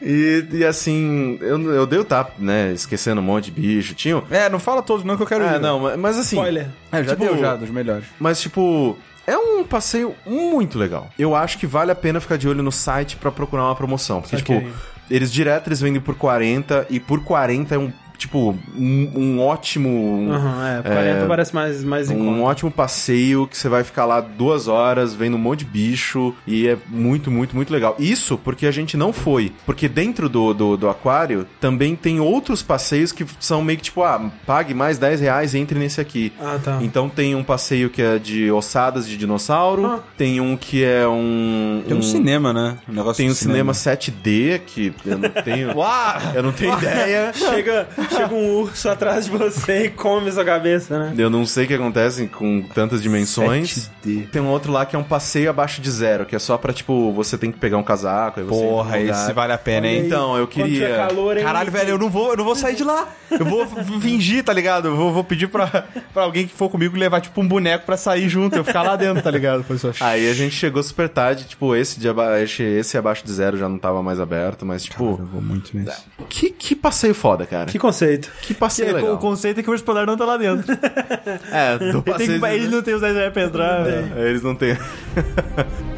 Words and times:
E, 0.03 0.47
e 0.53 0.65
assim, 0.65 1.39
eu, 1.41 1.61
eu 1.75 1.87
dei 1.87 1.99
o 1.99 2.05
tapa, 2.05 2.33
né? 2.39 2.73
Esquecendo 2.73 3.21
um 3.21 3.25
monte 3.25 3.47
de 3.47 3.53
bicho. 3.61 3.95
Tinha. 3.95 4.23
É, 4.31 4.49
não 4.49 4.59
fala 4.59 4.83
todos 4.83 5.05
não 5.05 5.17
que 5.17 5.23
eu 5.23 5.27
quero 5.27 5.45
É, 5.45 5.57
ir. 5.57 5.61
não, 5.61 5.97
mas- 5.97 6.19
assim. 6.19 6.37
Spoiler. 6.37 6.69
É, 6.93 7.03
já 7.03 7.13
Tipo, 7.17 7.25
deu 7.25 7.39
já, 7.39 7.57
dos 7.57 7.71
melhores. 7.71 8.05
Mas, 8.19 8.41
tipo, 8.41 8.97
é 9.27 9.37
um 9.37 9.65
passeio 9.65 10.15
muito 10.27 10.79
legal. 10.79 11.09
Eu 11.19 11.35
acho 11.35 11.59
que 11.59 11.67
vale 11.67 11.91
a 11.91 11.95
pena 11.95 12.21
ficar 12.21 12.37
de 12.37 12.49
olho 12.49 12.63
no 12.63 12.73
site 12.73 13.17
pra 13.17 13.31
procurar 13.31 13.65
uma 13.65 13.75
promoção. 13.77 14.21
Porque, 14.21 14.37
Saquei. 14.37 14.61
tipo, 14.61 14.73
eles 15.11 15.33
direto 15.33 15.69
eles 15.69 15.81
vendem 15.81 16.01
por 16.01 16.15
40 16.15 16.87
e 16.91 17.01
por 17.01 17.23
40 17.23 17.75
é 17.75 17.79
um, 17.79 17.93
tipo, 18.19 18.55
um, 18.77 19.11
um 19.15 19.41
ótimo. 19.41 20.29
Aham, 20.31 20.79
é. 20.79 20.83
40 20.83 21.27
parece 21.27 21.55
mais, 21.55 21.85
mais 21.85 22.11
Um 22.11 22.19
conta. 22.27 22.41
ótimo 22.43 22.71
passeio 22.71 23.47
que 23.47 23.57
você 23.57 23.69
vai 23.69 23.85
ficar 23.85 24.05
lá 24.05 24.21
duas 24.21 24.69
horas 24.69 25.15
vendo 25.15 25.35
um 25.37 25.39
monte 25.41 25.61
de 25.61 25.65
bicho 25.67 26.35
e 26.47 26.67
é 26.69 26.77
muito, 26.89 27.31
muito, 27.31 27.55
muito 27.57 27.73
legal. 27.73 27.95
Isso 27.99 28.37
porque 28.37 28.67
a 28.67 28.71
gente 28.71 28.97
não 28.97 29.13
foi. 29.13 29.53
Porque 29.65 29.89
dentro 29.89 30.29
do, 30.29 30.53
do, 30.53 30.77
do 30.77 30.89
aquário 30.89 31.47
também 31.61 31.95
tem 31.97 32.21
outros 32.21 32.63
passeios 32.63 33.13
que 33.13 33.25
são 33.41 33.63
meio 33.63 33.79
que 33.79 33.85
tipo, 33.85 34.03
ah, 34.03 34.31
pague 34.47 34.75
mais 34.75 34.99
10 34.99 35.21
reais 35.21 35.55
e 35.55 35.59
entre 35.59 35.79
nesse 35.79 36.01
aqui. 36.01 36.33
Ah, 36.41 36.59
tá. 36.63 36.79
Então 36.83 37.09
tem 37.09 37.35
um 37.35 37.45
passeio 37.45 37.89
que 37.91 38.03
é 38.03 38.19
de 38.19 38.51
ossadas 38.51 39.09
de 39.09 39.17
dinossauro, 39.17 39.87
Ah. 39.87 40.01
tem 40.17 40.41
um 40.41 40.57
que 40.57 40.83
é 40.85 41.07
um. 41.07 41.83
Tem 41.87 41.97
um 41.97 42.03
cinema, 42.03 42.53
né? 42.53 42.77
Um 42.89 42.93
negócio 42.93 43.17
Tem 43.19 43.29
um 43.29 43.33
de 43.33 43.39
cinema 43.39 43.73
7D 43.73 44.61
que 44.67 44.93
eu 45.07 45.19
não 45.19 45.29
tenho. 45.31 45.69
eu 46.35 46.43
não 46.43 46.53
tenho 46.53 46.77
ideia. 46.79 47.33
Chega, 47.33 47.89
chega 48.09 48.35
um 48.35 48.61
urso 48.61 48.89
atrás 48.89 49.27
de 49.27 49.31
você 49.31 49.87
e 49.87 49.91
come 49.91 50.31
sua 50.33 50.45
cabeça, 50.45 50.99
né? 50.99 51.15
Eu 51.17 51.31
não 51.31 51.45
sei 51.47 51.65
o 51.65 51.69
que 51.69 51.75
acontece 51.75 52.27
com 52.27 52.63
tantas 52.75 53.03
dimensões. 53.03 53.91
7D. 54.05 54.29
Tem 54.31 54.41
um 54.43 54.49
outro 54.49 54.73
lá 54.73 54.85
que 54.87 54.97
é 54.97 54.99
um 54.99 55.03
passeio 55.05 55.51
abaixo 55.51 55.81
de 55.81 55.91
zero, 55.91 56.25
que 56.27 56.35
é 56.35 56.39
só 56.39 56.57
pra, 56.59 56.73
tipo, 56.73 57.13
você 57.13 57.37
tem 57.39 57.51
que 57.53 57.59
pegar 57.59 57.77
um 57.79 57.83
casaco. 57.83 58.41
Aí 58.41 58.47
você 58.47 58.63
Porra, 58.65 58.99
esse 59.01 59.33
vale 59.33 59.53
a 59.53 59.59
pena, 59.59 59.87
hein? 59.87 60.07
Então, 60.07 60.37
eu 60.37 60.47
queria- 60.47 60.97
calor, 61.09 61.37
hein? 61.37 61.45
Caralho, 61.45 61.71
velho, 61.71 61.91
eu 61.91 61.99
não 61.99 62.11
vou, 62.11 62.31
eu 62.31 62.37
não 62.37 62.45
vou 62.45 62.55
sair 62.57 62.75
de 62.77 62.85
lá. 62.85 63.09
Eu 63.31 63.45
vou 63.45 63.67
fingir, 64.01 64.43
tá 64.45 64.53
ligado? 64.53 64.89
Eu 64.89 64.97
vou, 64.97 65.13
vou 65.13 65.25
pedir 65.25 65.49
pra, 65.49 65.85
pra 66.13 66.23
alguém 66.23 66.47
que 66.47 66.55
for 66.55 66.69
comigo 66.71 66.97
levar, 66.97 67.21
tipo, 67.21 67.41
um 67.41 67.47
boneco 67.49 67.85
pra 67.87 67.97
sair 67.97 68.29
junto. 68.29 68.57
Eu 68.57 68.65
ficar 68.65 68.83
lá 68.83 68.97
dentro, 68.97 69.23
tá 69.23 69.31
ligado? 69.31 69.63
Foi 69.65 69.79
só... 69.79 69.91
Aí 70.01 70.29
a 70.31 70.35
gente 70.35 70.55
chegou 70.55 70.83
super 70.83 71.09
tarde, 71.09 71.45
tipo, 71.45 71.75
esse, 71.75 71.99
de 72.01 72.09
aba- 72.09 72.41
esse, 72.41 72.63
esse 72.63 72.97
abaixo 72.97 73.25
de 73.25 73.33
zero 73.33 73.57
já 73.57 73.69
não 73.69 73.79
tava 73.79 74.03
mais 74.03 74.21
aberto, 74.21 74.65
mas, 74.65 74.85
tipo, 74.85 75.17
Eu 75.19 75.27
vou 75.27 75.41
muito 75.43 75.77
nesse. 75.77 76.03
que, 76.29 76.51
que 76.51 76.75
passeio 76.75 77.15
foda, 77.15 77.47
cara. 77.47 77.67
Que 77.67 77.79
conceito. 77.99 78.33
Que 78.43 78.55
passeio 78.55 78.93
O 78.93 78.95
legal. 78.95 79.19
conceito 79.19 79.61
é 79.61 79.63
que 79.63 79.71
o 79.71 79.83
polar 79.83 80.07
não 80.07 80.17
tá 80.17 80.25
lá 80.25 80.37
dentro. 80.37 80.67
É, 81.53 81.79
do 81.79 81.85
Ele, 81.85 81.93
tem 81.93 82.03
passeio... 82.03 82.41
que, 82.41 82.57
ele 82.57 82.69
não 82.69 82.83
tem 82.83 82.95
os 82.95 83.01
10 83.01 83.15
reais 83.15 83.33
pra 83.33 83.43
entrar. 83.43 83.87
É, 83.87 84.29
eles 84.29 84.43
não 84.43 84.55
têm... 84.55 84.77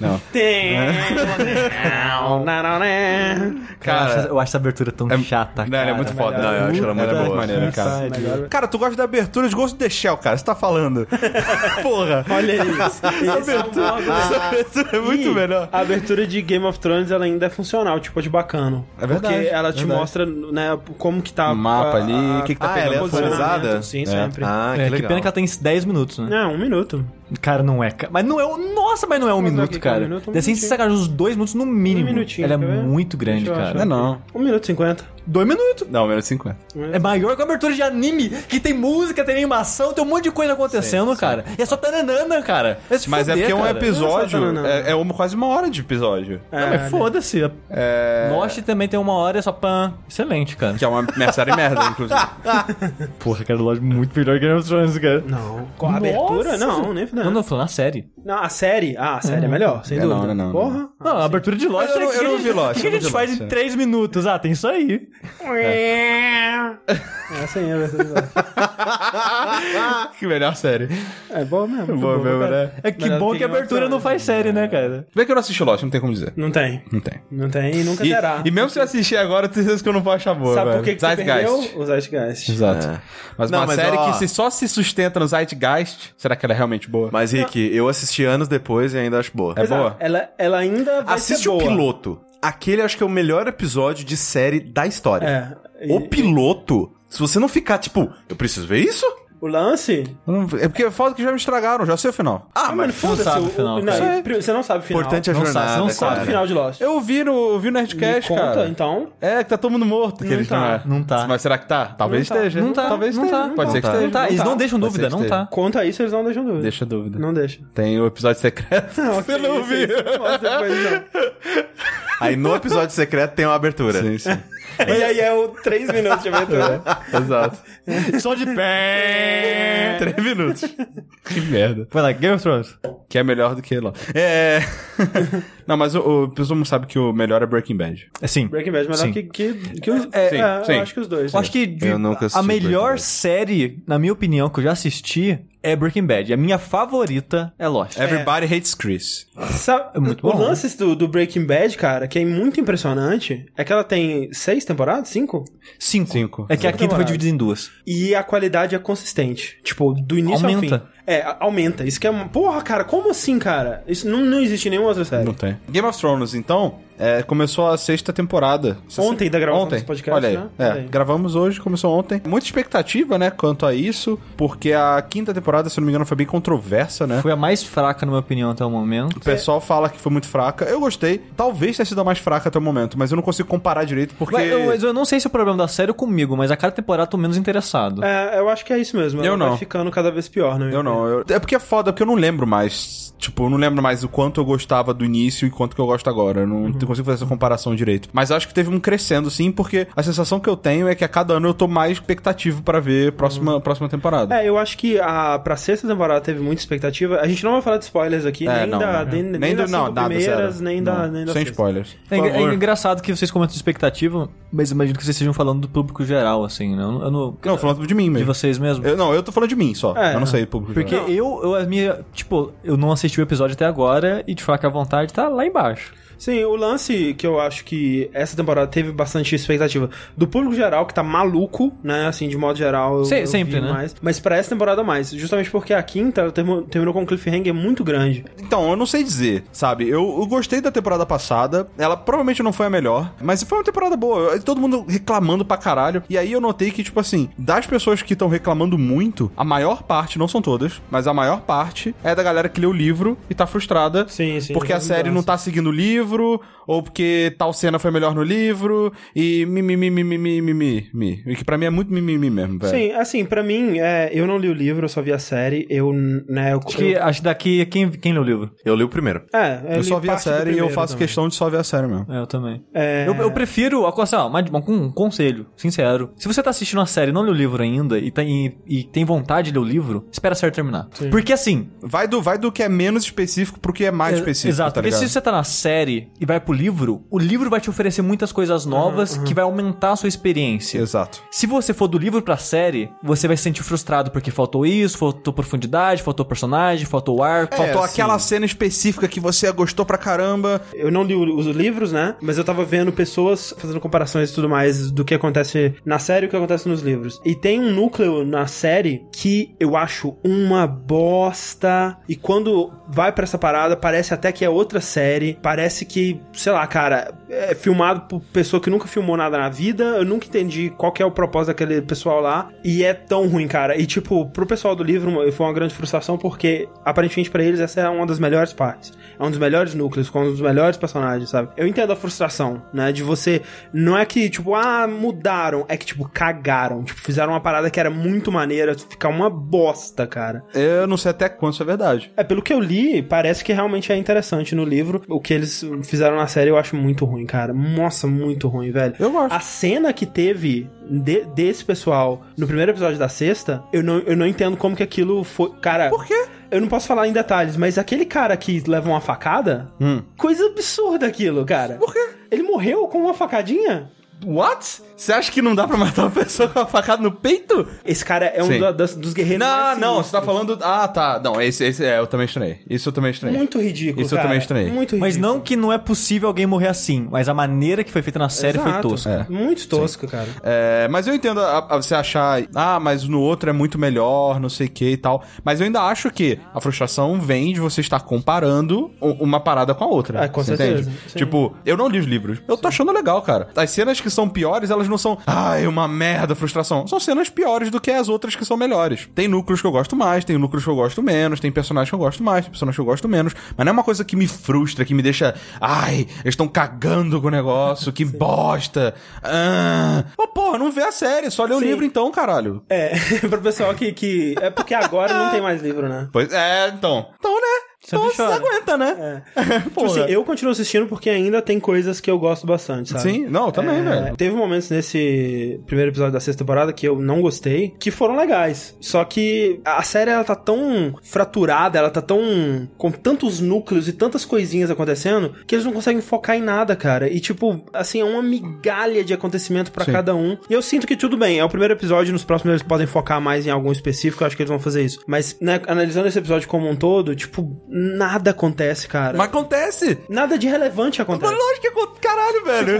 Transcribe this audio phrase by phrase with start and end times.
[0.00, 0.20] Não.
[0.32, 0.76] Tem.
[0.76, 3.66] Não, não, não.
[3.80, 5.66] Cara, eu acho, essa abertura tão chata.
[5.68, 6.38] Não, ela é muito foda.
[6.38, 7.36] Não, eu acho ela muito é boa.
[7.36, 8.08] maneira, cara.
[8.48, 10.36] Cara, tu gosta da abertura de Ghost in the Shell, cara.
[10.36, 11.06] Você tá falando.
[11.82, 12.24] Porra.
[12.30, 13.00] Olha isso.
[13.06, 14.12] É o modo.
[14.12, 15.68] Essa abertura é muito E melhor.
[15.72, 18.86] A abertura de Game of Thrones ela ainda é funcional, tipo a de bacano.
[19.00, 20.00] É verdade, Porque ela te verdade.
[20.00, 22.94] mostra, né, como que tá O mapa a- ali, o que que tá Ah, pegando
[22.94, 23.82] ela é atualizada?
[23.82, 24.06] Sim, É.
[24.06, 24.44] sempre.
[24.44, 26.42] Ah, que É, que pena que ela tem 10 minutos, né?
[26.42, 27.04] É, um minuto.
[27.40, 27.92] Cara, não é.
[28.10, 28.46] Mas não é.
[28.46, 30.00] um- Nossa, mas não é um Vamos ver minuto, aqui é um cara.
[30.04, 32.08] minuto, um Deve ser sacanagem, uns dois minutos no mínimo.
[32.08, 33.74] Um minutinho, Ela é muito grande, cara.
[33.74, 34.22] Não é não.
[34.34, 35.04] Um minuto e cinquenta.
[35.26, 35.86] Dois minutos.
[35.90, 36.56] Não, menos 50.
[36.92, 40.24] É maior que a abertura de anime, que tem música, tem animação, tem um monte
[40.24, 41.44] de coisa acontecendo, cara.
[41.58, 42.78] E é só tananana, cara.
[42.90, 44.38] É se Mas é porque é um episódio.
[44.40, 44.68] Não, não, não.
[44.68, 46.40] É, é uma, quase uma hora de episódio.
[46.52, 47.50] Não, mas foda-se.
[47.70, 48.28] É.
[48.32, 49.94] Lost também tem uma hora, é só pã.
[50.08, 50.74] Excelente, cara.
[50.74, 52.20] Que é uma minha série merda, inclusive.
[53.18, 55.24] Porra, cara, Lost muito melhor que Game of Thrones, cara.
[55.26, 55.66] Não.
[55.76, 56.56] Com a abertura?
[56.56, 56.82] Nossa.
[56.82, 58.08] Não, nem Não, não, não, falando a série.
[58.24, 58.96] não, a série.
[58.96, 60.34] Ah, a série é melhor, sem É, não, dúvida.
[60.34, 60.88] não, não, Porra.
[61.02, 62.86] Não, a abertura de Lost Eu não- é eu não que- vi Lost, O que,
[62.86, 63.46] eu que a não gente faz em é.
[63.46, 64.26] 3 minutos?
[64.26, 65.08] Ah, tem isso aí.
[65.40, 66.70] É
[67.44, 67.96] assim, é assim.
[70.18, 70.88] que melhor série.
[71.30, 71.86] É boa mesmo.
[71.86, 72.70] muito Boa mesmo, né?
[72.82, 75.06] É que Melhor bom que que a abertura não faz série, né, cara?
[75.14, 76.32] Vê que eu não assisti Lost, não tem como dizer.
[76.36, 76.82] Não tem.
[76.92, 77.14] Não tem.
[77.30, 78.42] Não tem e nunca E, terá.
[78.44, 80.54] e mesmo se eu assistir agora, eu tenho certeza que eu não vou achar boa.
[80.54, 80.78] Sabe velho.
[80.78, 81.50] por que, que você Zeitgeist.
[81.50, 81.80] perdeu?
[81.80, 82.48] O Zeitgeist.
[82.50, 82.86] Exato.
[82.86, 83.00] É.
[83.38, 86.46] Mas Não, uma mas, série ó- que se só se sustenta no Zeitgeist, será que
[86.46, 87.10] ela é realmente boa?
[87.12, 89.54] Mas, Rick, eu assisti anos depois e ainda acho boa.
[89.56, 89.82] É Exato.
[89.82, 89.96] boa?
[89.98, 91.64] Ela, ela ainda vai Assiste ser o boa.
[91.64, 92.20] piloto.
[92.42, 95.26] Aquele acho que é o melhor episódio de série da história.
[95.80, 95.92] É.
[95.92, 99.06] O E- piloto, se você não ficar tipo, eu preciso ver isso?
[99.46, 100.04] O lance.
[100.26, 102.48] Não- É porque foda que já me estragaram, já sei o final.
[102.52, 103.22] Ah, mano, foda-se.
[103.22, 104.22] sabe o- o final, o- não, cara.
[104.22, 105.02] pri- Você não sabe o final.
[105.02, 106.22] Importante é a Não jornada, você não sabe.
[106.22, 106.80] o final de Lost.
[106.80, 108.68] Eu vi no, vi no Nerdcast, conta, cara.
[108.68, 109.08] então.
[109.20, 110.24] É, que tá todo mundo morto.
[110.24, 110.82] Não tá.
[110.84, 110.88] é?
[110.88, 111.26] Não tá.
[111.28, 111.86] Mas será que tá?
[111.96, 112.42] Talvez Não tá.
[112.46, 112.60] esteja.
[112.60, 113.42] Não tá, Talvez não esteja.
[113.42, 113.48] tá.
[113.54, 113.96] Pode ser que Não tá.
[113.98, 114.04] esteja.
[114.06, 114.44] Não tá, eles tá.
[114.44, 115.46] não deixam Pode dúvida, não tá.
[115.50, 116.62] Conta isso, eles não deixam dúvida.
[116.62, 117.18] Deixa dúvida.
[117.18, 117.60] Não deixa.
[117.72, 118.96] Tem o episódio secreto.
[119.00, 119.88] Não, Você não viu.
[119.88, 121.22] não.
[122.20, 124.00] Aí no episódio secreto tem uma abertura.
[124.02, 124.30] Sim, sim.
[124.78, 126.82] E aí é o 3 minutos de aventura.
[127.10, 127.56] Exato.
[128.20, 129.35] Só de pé.
[129.98, 130.62] Três minutos.
[131.26, 131.88] Que merda.
[131.90, 132.78] Vai lá, Game of Thrones.
[133.08, 133.92] Que é melhor do que lá.
[134.14, 134.60] É.
[135.66, 138.08] não, mas o, o pessoal não sabe que o melhor é Breaking Bad.
[138.22, 138.46] Sim.
[138.46, 139.12] Breaking Bad é melhor Sim.
[139.12, 140.06] que, que, que os.
[140.12, 140.72] É, sim, é, sim.
[140.74, 141.34] Eu acho que os dois.
[141.34, 144.64] Eu acho que de- Eu nunca assisti a melhor série, na minha opinião, que eu
[144.64, 145.36] já assisti
[145.70, 146.32] é Breaking Bad.
[146.32, 147.98] A minha favorita é Lost.
[147.98, 149.26] Everybody hates Chris.
[149.50, 150.38] Sabe, É muito o bom.
[150.38, 154.64] lance do, do Breaking Bad, cara, que é muito impressionante, é que ela tem seis
[154.64, 155.08] temporadas?
[155.08, 155.44] Cinco?
[155.78, 156.12] Cinco.
[156.12, 156.46] Cinco.
[156.48, 157.06] É que a Cinco quinta foi temporadas.
[157.06, 157.70] dividida em duas.
[157.86, 159.58] E a qualidade é consistente.
[159.64, 160.78] Tipo, do início ao Aumenta.
[160.78, 160.95] fim.
[161.06, 161.84] É, aumenta.
[161.84, 162.10] Isso que é.
[162.10, 163.82] uma- Porra, cara, como assim, cara?
[163.86, 165.24] Isso não, não existe em nenhuma outra série.
[165.24, 165.56] Não tem.
[165.68, 168.78] Game of Thrones, então, é, começou a sexta temporada.
[168.98, 169.74] Ontem da gravação Ontem.
[169.76, 170.36] desse podcast, Olha aí.
[170.36, 170.48] né?
[170.58, 170.88] É, Olha aí.
[170.88, 172.20] gravamos hoje, começou ontem.
[172.26, 176.04] Muita expectativa, né, quanto a isso, porque a quinta temporada, se eu não me engano,
[176.06, 177.20] foi bem controversa, né?
[177.22, 179.16] Foi a mais fraca, na minha opinião, até o momento.
[179.16, 180.64] O pessoal fala que foi muito fraca.
[180.64, 181.18] Eu gostei.
[181.36, 184.14] Talvez tenha sido a mais fraca até o momento, mas eu não consigo comparar direito
[184.18, 184.34] porque.
[184.34, 186.50] Mas eu, mas eu não sei se é o problema da série ou comigo, mas
[186.50, 188.02] a cada temporada eu tô menos interessado.
[188.04, 189.20] É, eu acho que é isso mesmo.
[189.20, 189.50] Ela Eu não.
[189.50, 190.70] vai ficando cada vez pior, né?
[190.72, 190.95] Eu não.
[191.06, 193.06] Eu- É porque é foda, porque eu não lembro mais.
[193.18, 195.86] Tipo, eu não lembro mais o quanto eu gostava do início e quanto que eu
[195.86, 196.40] gosto agora.
[196.42, 196.72] Eu não Uhum.
[196.72, 198.10] consigo fazer essa comparação direito.
[198.12, 201.02] Mas acho que teve um crescendo, sim, porque a sensação que eu tenho é que
[201.02, 204.34] a cada ano eu tô mais expectativo pra ver a próxima, próxima temporada.
[204.40, 207.18] É, eu acho que a, pra sexta temporada teve muita expectativa.
[207.20, 209.10] A gente não vai falar de spoilers aqui, É, nem, não, da, não.
[209.12, 211.50] nem, Nem nem do- das não, primeiras, nem Não, da, nem da Sem sexta.
[211.52, 211.96] spoilers.
[212.10, 215.68] É, é engraçado que vocês comentam de expectativa, mas imagino que vocês estejam falando do
[215.68, 216.82] público geral, assim, né?
[216.82, 217.36] Eu, não- eu não...
[217.44, 218.26] Não, falando de mim De mesmo.
[218.34, 218.86] vocês mesmo.
[218.86, 219.96] Eu, não, eu tô falando de mim só.
[219.96, 220.14] É.
[220.14, 220.74] eu não sei público.
[220.74, 221.08] Porque geral.
[221.08, 224.58] eu, eu, a minha, tipo, eu não assisti o episódio até agora e de falar
[224.58, 225.92] que a vontade tá lá embaixo.
[226.18, 230.86] Sim, o lance que eu acho que essa temporada teve bastante expectativa do público geral,
[230.86, 232.06] que tá maluco, né?
[232.06, 232.98] Assim, de modo geral.
[232.98, 233.72] Eu, Se- eu sempre, vi né?
[233.72, 235.10] Mais, mas pra essa temporada mais.
[235.10, 236.30] Justamente porque a quinta
[236.70, 238.24] terminou com um cliffhanger muito grande.
[238.38, 239.88] Então, eu não sei dizer, sabe?
[239.88, 241.66] Eu, eu gostei da temporada passada.
[241.78, 244.32] Ela provavelmente não foi a melhor, mas foi uma temporada boa.
[244.34, 246.02] Eu- Todo mundo reclamando pra caralho.
[246.08, 249.82] E aí eu notei que, tipo assim, das pessoas que estão reclamando muito, a maior
[249.82, 253.18] parte, não são todas, mas a maior parte é da galera que leu o livro
[253.28, 254.06] e tá frustrada.
[254.08, 257.52] Sim, sim, Porque a das série não tá seguindo o livro, livro ou porque tal
[257.52, 261.22] cena foi melhor no livro, e mimimi, mimimi, mimimi, mi.
[261.26, 262.70] E que pra mim é muito mimimi mesmo, velho.
[262.76, 265.66] Sim, assim, pra mim, é, eu não li o livro, eu só vi a série.
[265.70, 268.50] Eu, né, eu, Acho que, eu- acho que daqui, quem, quem leu o livro?
[268.64, 269.22] Eu li o primeiro.
[269.34, 271.06] é, Eu li só vi a série e eu faço também.
[271.06, 272.06] questão de só ver a série mesmo.
[272.12, 272.62] É, eu também.
[272.74, 273.06] É...
[273.08, 276.10] Eu, eu prefiro, assim, ó, mas, com um conselho, sincero.
[276.16, 278.56] Se você tá assistindo a série e não leu o livro ainda e, tá, e,
[278.66, 280.88] e tem vontade de ler o livro, espera a série terminar.
[281.10, 284.18] Porque assim, Vai do, vai do que é menos específico pro que é mais É,
[284.18, 287.50] específico, Exato, tá porque se você tá na série e vai pro livro, o livro
[287.50, 290.78] vai te oferecer muitas coisas novas que vai aumentar a sua experiência.
[290.78, 291.22] Exato.
[291.30, 294.98] Se você for do livro pra série, você vai se sentir frustrado porque faltou isso,
[294.98, 297.56] faltou profundidade, faltou personagem, faltou arco.
[297.56, 297.94] Faltou assim.
[297.94, 300.60] aquela cena específica que você gostou pra caramba.
[300.74, 302.16] Eu não li os livros, né?
[302.20, 306.26] Mas eu tava vendo pessoas fazendo comparações e tudo mais do que acontece na série
[306.26, 307.20] e o que acontece nos livros.
[307.24, 311.98] E tem um núcleo na série que eu acho uma bosta.
[312.08, 315.38] E quando vai pra essa parada, parece até que é outra série.
[315.42, 319.84] Parece que, sei lá, cara, é filmado por pessoa que nunca filmou nada na vida.
[319.84, 322.48] Eu nunca entendi qual que é o propósito daquele pessoal lá.
[322.64, 323.76] E é tão ruim, cara.
[323.76, 327.80] E, tipo, pro pessoal do livro foi uma grande frustração porque, aparentemente, pra eles, essa
[327.80, 328.92] é uma das melhores partes.
[329.18, 331.48] É um dos melhores núcleos, com um dos melhores personagens, sabe?
[331.56, 332.92] Eu entendo a frustração, né?
[332.92, 333.42] De você.
[333.72, 335.64] Não é que, tipo, ah, mudaram.
[335.68, 336.84] É que, tipo, cagaram.
[336.84, 340.42] Tipo, fizeram uma parada que era muito maneira, ficar uma bosta, cara.
[340.54, 342.12] Eu não sei até quanto isso é verdade.
[342.16, 345.02] É, pelo que eu li, parece que realmente é interessante no livro.
[345.08, 347.52] O que eles fizeram na série eu acho muito ruim, cara.
[347.52, 348.94] Nossa, muito ruim, velho.
[348.98, 349.32] Eu gosto.
[349.32, 354.16] A cena que teve de- desse pessoal no primeiro episódio da sexta, eu não, eu
[354.16, 355.50] não entendo como que aquilo foi.
[355.62, 355.88] Cara.
[355.88, 356.26] Por quê?
[356.50, 360.02] Eu não posso falar em detalhes, mas aquele cara que leva uma facada, Hum.
[360.16, 361.74] coisa absurda aquilo, cara.
[361.74, 362.10] Por quê?
[362.30, 363.90] Ele morreu com uma facadinha?
[364.24, 364.82] What?
[364.96, 367.68] Você acha que não dá pra matar uma pessoa com uma facada no peito?
[367.84, 368.58] Esse cara é um Sim.
[368.58, 370.24] do- das- dos guerreiros Não, mais não, você tá sinistros.
[370.24, 370.58] falando.
[370.62, 371.20] Ah, tá.
[371.22, 372.60] Não, esse, esse é, eu também estranhei.
[372.68, 373.36] Isso eu também estranhei.
[373.36, 374.28] Muito ridículo, Isso eu cara.
[374.28, 374.68] também estranhei.
[374.70, 375.00] Muito ridículo.
[375.02, 378.18] Mas não que não é possível alguém morrer assim, mas a maneira que foi feita
[378.18, 378.88] na série foi Exato.
[378.88, 379.26] tosca.
[379.28, 379.32] É.
[379.32, 380.28] Muito tosco, cara.
[380.42, 384.40] É, mas eu entendo a, a você achar, ah, mas no outro é muito melhor,
[384.40, 385.22] não sei o que e tal.
[385.44, 389.74] Mas eu ainda acho que a frustração vem de você estar comparando u- uma parada
[389.74, 390.24] com a outra.
[390.24, 391.18] É, com você certeza, sim.
[391.18, 392.38] Tipo, eu não li os livros.
[392.48, 393.48] Eu tô achando legal, cara.
[393.54, 396.86] As cenas que são piores, elas não são, ai, uma merda, frustração.
[396.86, 399.08] São cenas piores do que as outras que são melhores.
[399.14, 401.94] Tem núcleos que eu gosto mais, tem núcleos que eu gosto menos, tem personagens que
[401.94, 403.34] eu gosto mais, tem personagens que eu gosto menos.
[403.56, 407.20] Mas não é uma coisa que me frustra, que me deixa, ai, eles estão cagando
[407.20, 408.94] com o negócio, que bosta.
[409.22, 410.04] Ah.
[410.18, 411.66] Oh, porra, não vê a série, só lê o Sim.
[411.66, 412.62] livro então, caralho.
[412.68, 412.94] É,
[413.28, 414.34] pro pessoal que, que.
[414.40, 416.08] É porque agora não tem mais livro, né?
[416.12, 417.08] Pois é, então.
[417.18, 417.75] Então, né?
[417.86, 419.22] Então Sempre você aguenta, né?
[419.64, 423.02] Tipo assim, eu continuo assistindo porque ainda tem coisas que eu gosto bastante, sabe?
[423.02, 424.16] Sim, não, também, É, velho.
[424.16, 428.76] Teve momentos nesse primeiro episódio da sexta temporada que eu não gostei, que foram legais.
[428.80, 433.92] Só que a série ela tá tão fraturada, ela tá tão com tantos núcleos e
[433.92, 437.08] tantas coisinhas acontecendo que eles não conseguem focar em nada, cara.
[437.08, 439.92] E tipo, assim, é uma migalha de acontecimento pra Sim.
[439.92, 440.36] cada um.
[440.48, 443.20] E eu sinto que tudo bem, é o primeiro episódio, nos próximos eles podem focar
[443.20, 445.00] mais em algum específico, eu acho que eles vão fazer isso.
[445.06, 449.16] Mas, né, analisando esse episódio como um todo, tipo, nada acontece, cara.
[449.18, 449.98] Mas acontece.
[450.08, 451.30] Nada de relevante acontece.
[451.32, 452.00] Mas lógico que acontece.
[452.00, 452.78] Caralho, velho.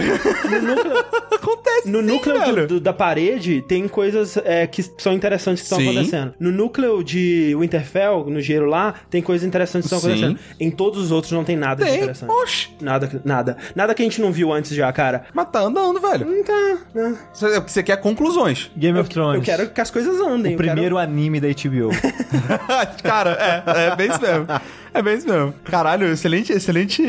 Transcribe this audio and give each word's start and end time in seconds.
No 0.63 0.75
núcleo, 0.75 0.97
acontece 1.35 1.89
no 1.91 1.99
sim, 2.01 2.05
núcleo 2.07 2.35
do- 2.35 2.41
velho. 2.55 2.67
do- 2.69 2.81
da 2.81 2.93
parede 2.93 3.63
tem 3.63 3.87
coisas 3.89 4.37
é, 4.39 4.67
que 4.67 4.83
são 4.99 5.13
interessantes 5.13 5.63
que 5.63 5.67
estão 5.67 5.79
Sim. 5.79 5.91
acontecendo. 5.91 6.35
No 6.41 6.51
núcleo 6.51 7.03
de 7.05 7.55
Winterfell, 7.59 8.25
no 8.29 8.41
gelo 8.41 8.67
lá, 8.67 8.95
tem 9.11 9.21
coisas 9.21 9.47
interessantes 9.47 9.89
que 9.89 9.95
estão 9.95 10.11
Sim. 10.11 10.25
acontecendo. 10.25 10.57
Em 10.61 10.71
todos 10.71 11.03
os 11.05 11.11
outros 11.11 11.33
não 11.33 11.45
tem 11.45 11.57
nada 11.57 11.85
de 11.85 11.91
Tem. 11.91 11.99
interessante. 11.99 12.31
Oxi. 12.31 12.69
Nada, 12.81 13.21
nada. 13.25 13.57
Nada 13.75 13.95
que 13.95 14.03
a 14.03 14.05
gente 14.05 14.21
não 14.21 14.33
viu 14.33 14.53
antes 14.53 14.71
já, 14.75 14.91
cara. 14.93 15.25
Mas 15.35 15.51
tá 15.51 15.61
andando, 15.61 16.01
velho. 16.01 16.27
Não 16.27 16.43
tá. 16.45 16.79
né? 16.95 17.17
Você, 17.33 17.47
é 17.47 17.61
você 17.61 17.83
quer 17.83 17.97
conclusões. 18.01 18.71
Game 18.77 18.99
of 18.99 19.11
Thrones. 19.11 19.37
Eu 19.39 19.43
quero 19.45 19.71
que 19.71 19.81
as 19.81 19.91
coisas 19.91 20.19
andem. 20.21 20.53
O 20.53 20.55
eu 20.55 20.59
quero- 20.59 20.71
primeiro 20.73 20.97
anime 20.99 21.41
da 21.41 21.49
HBO. 21.49 21.91
Cara, 23.03 23.31
é, 23.67 23.87
é 23.93 23.97
bem 23.97 24.09
isso 24.11 24.21
mesmo. 24.21 24.47
É 24.97 25.03
mesmo. 25.03 25.55
Caralho, 25.65 26.07
excelente, 26.11 26.55
excelente, 26.55 27.03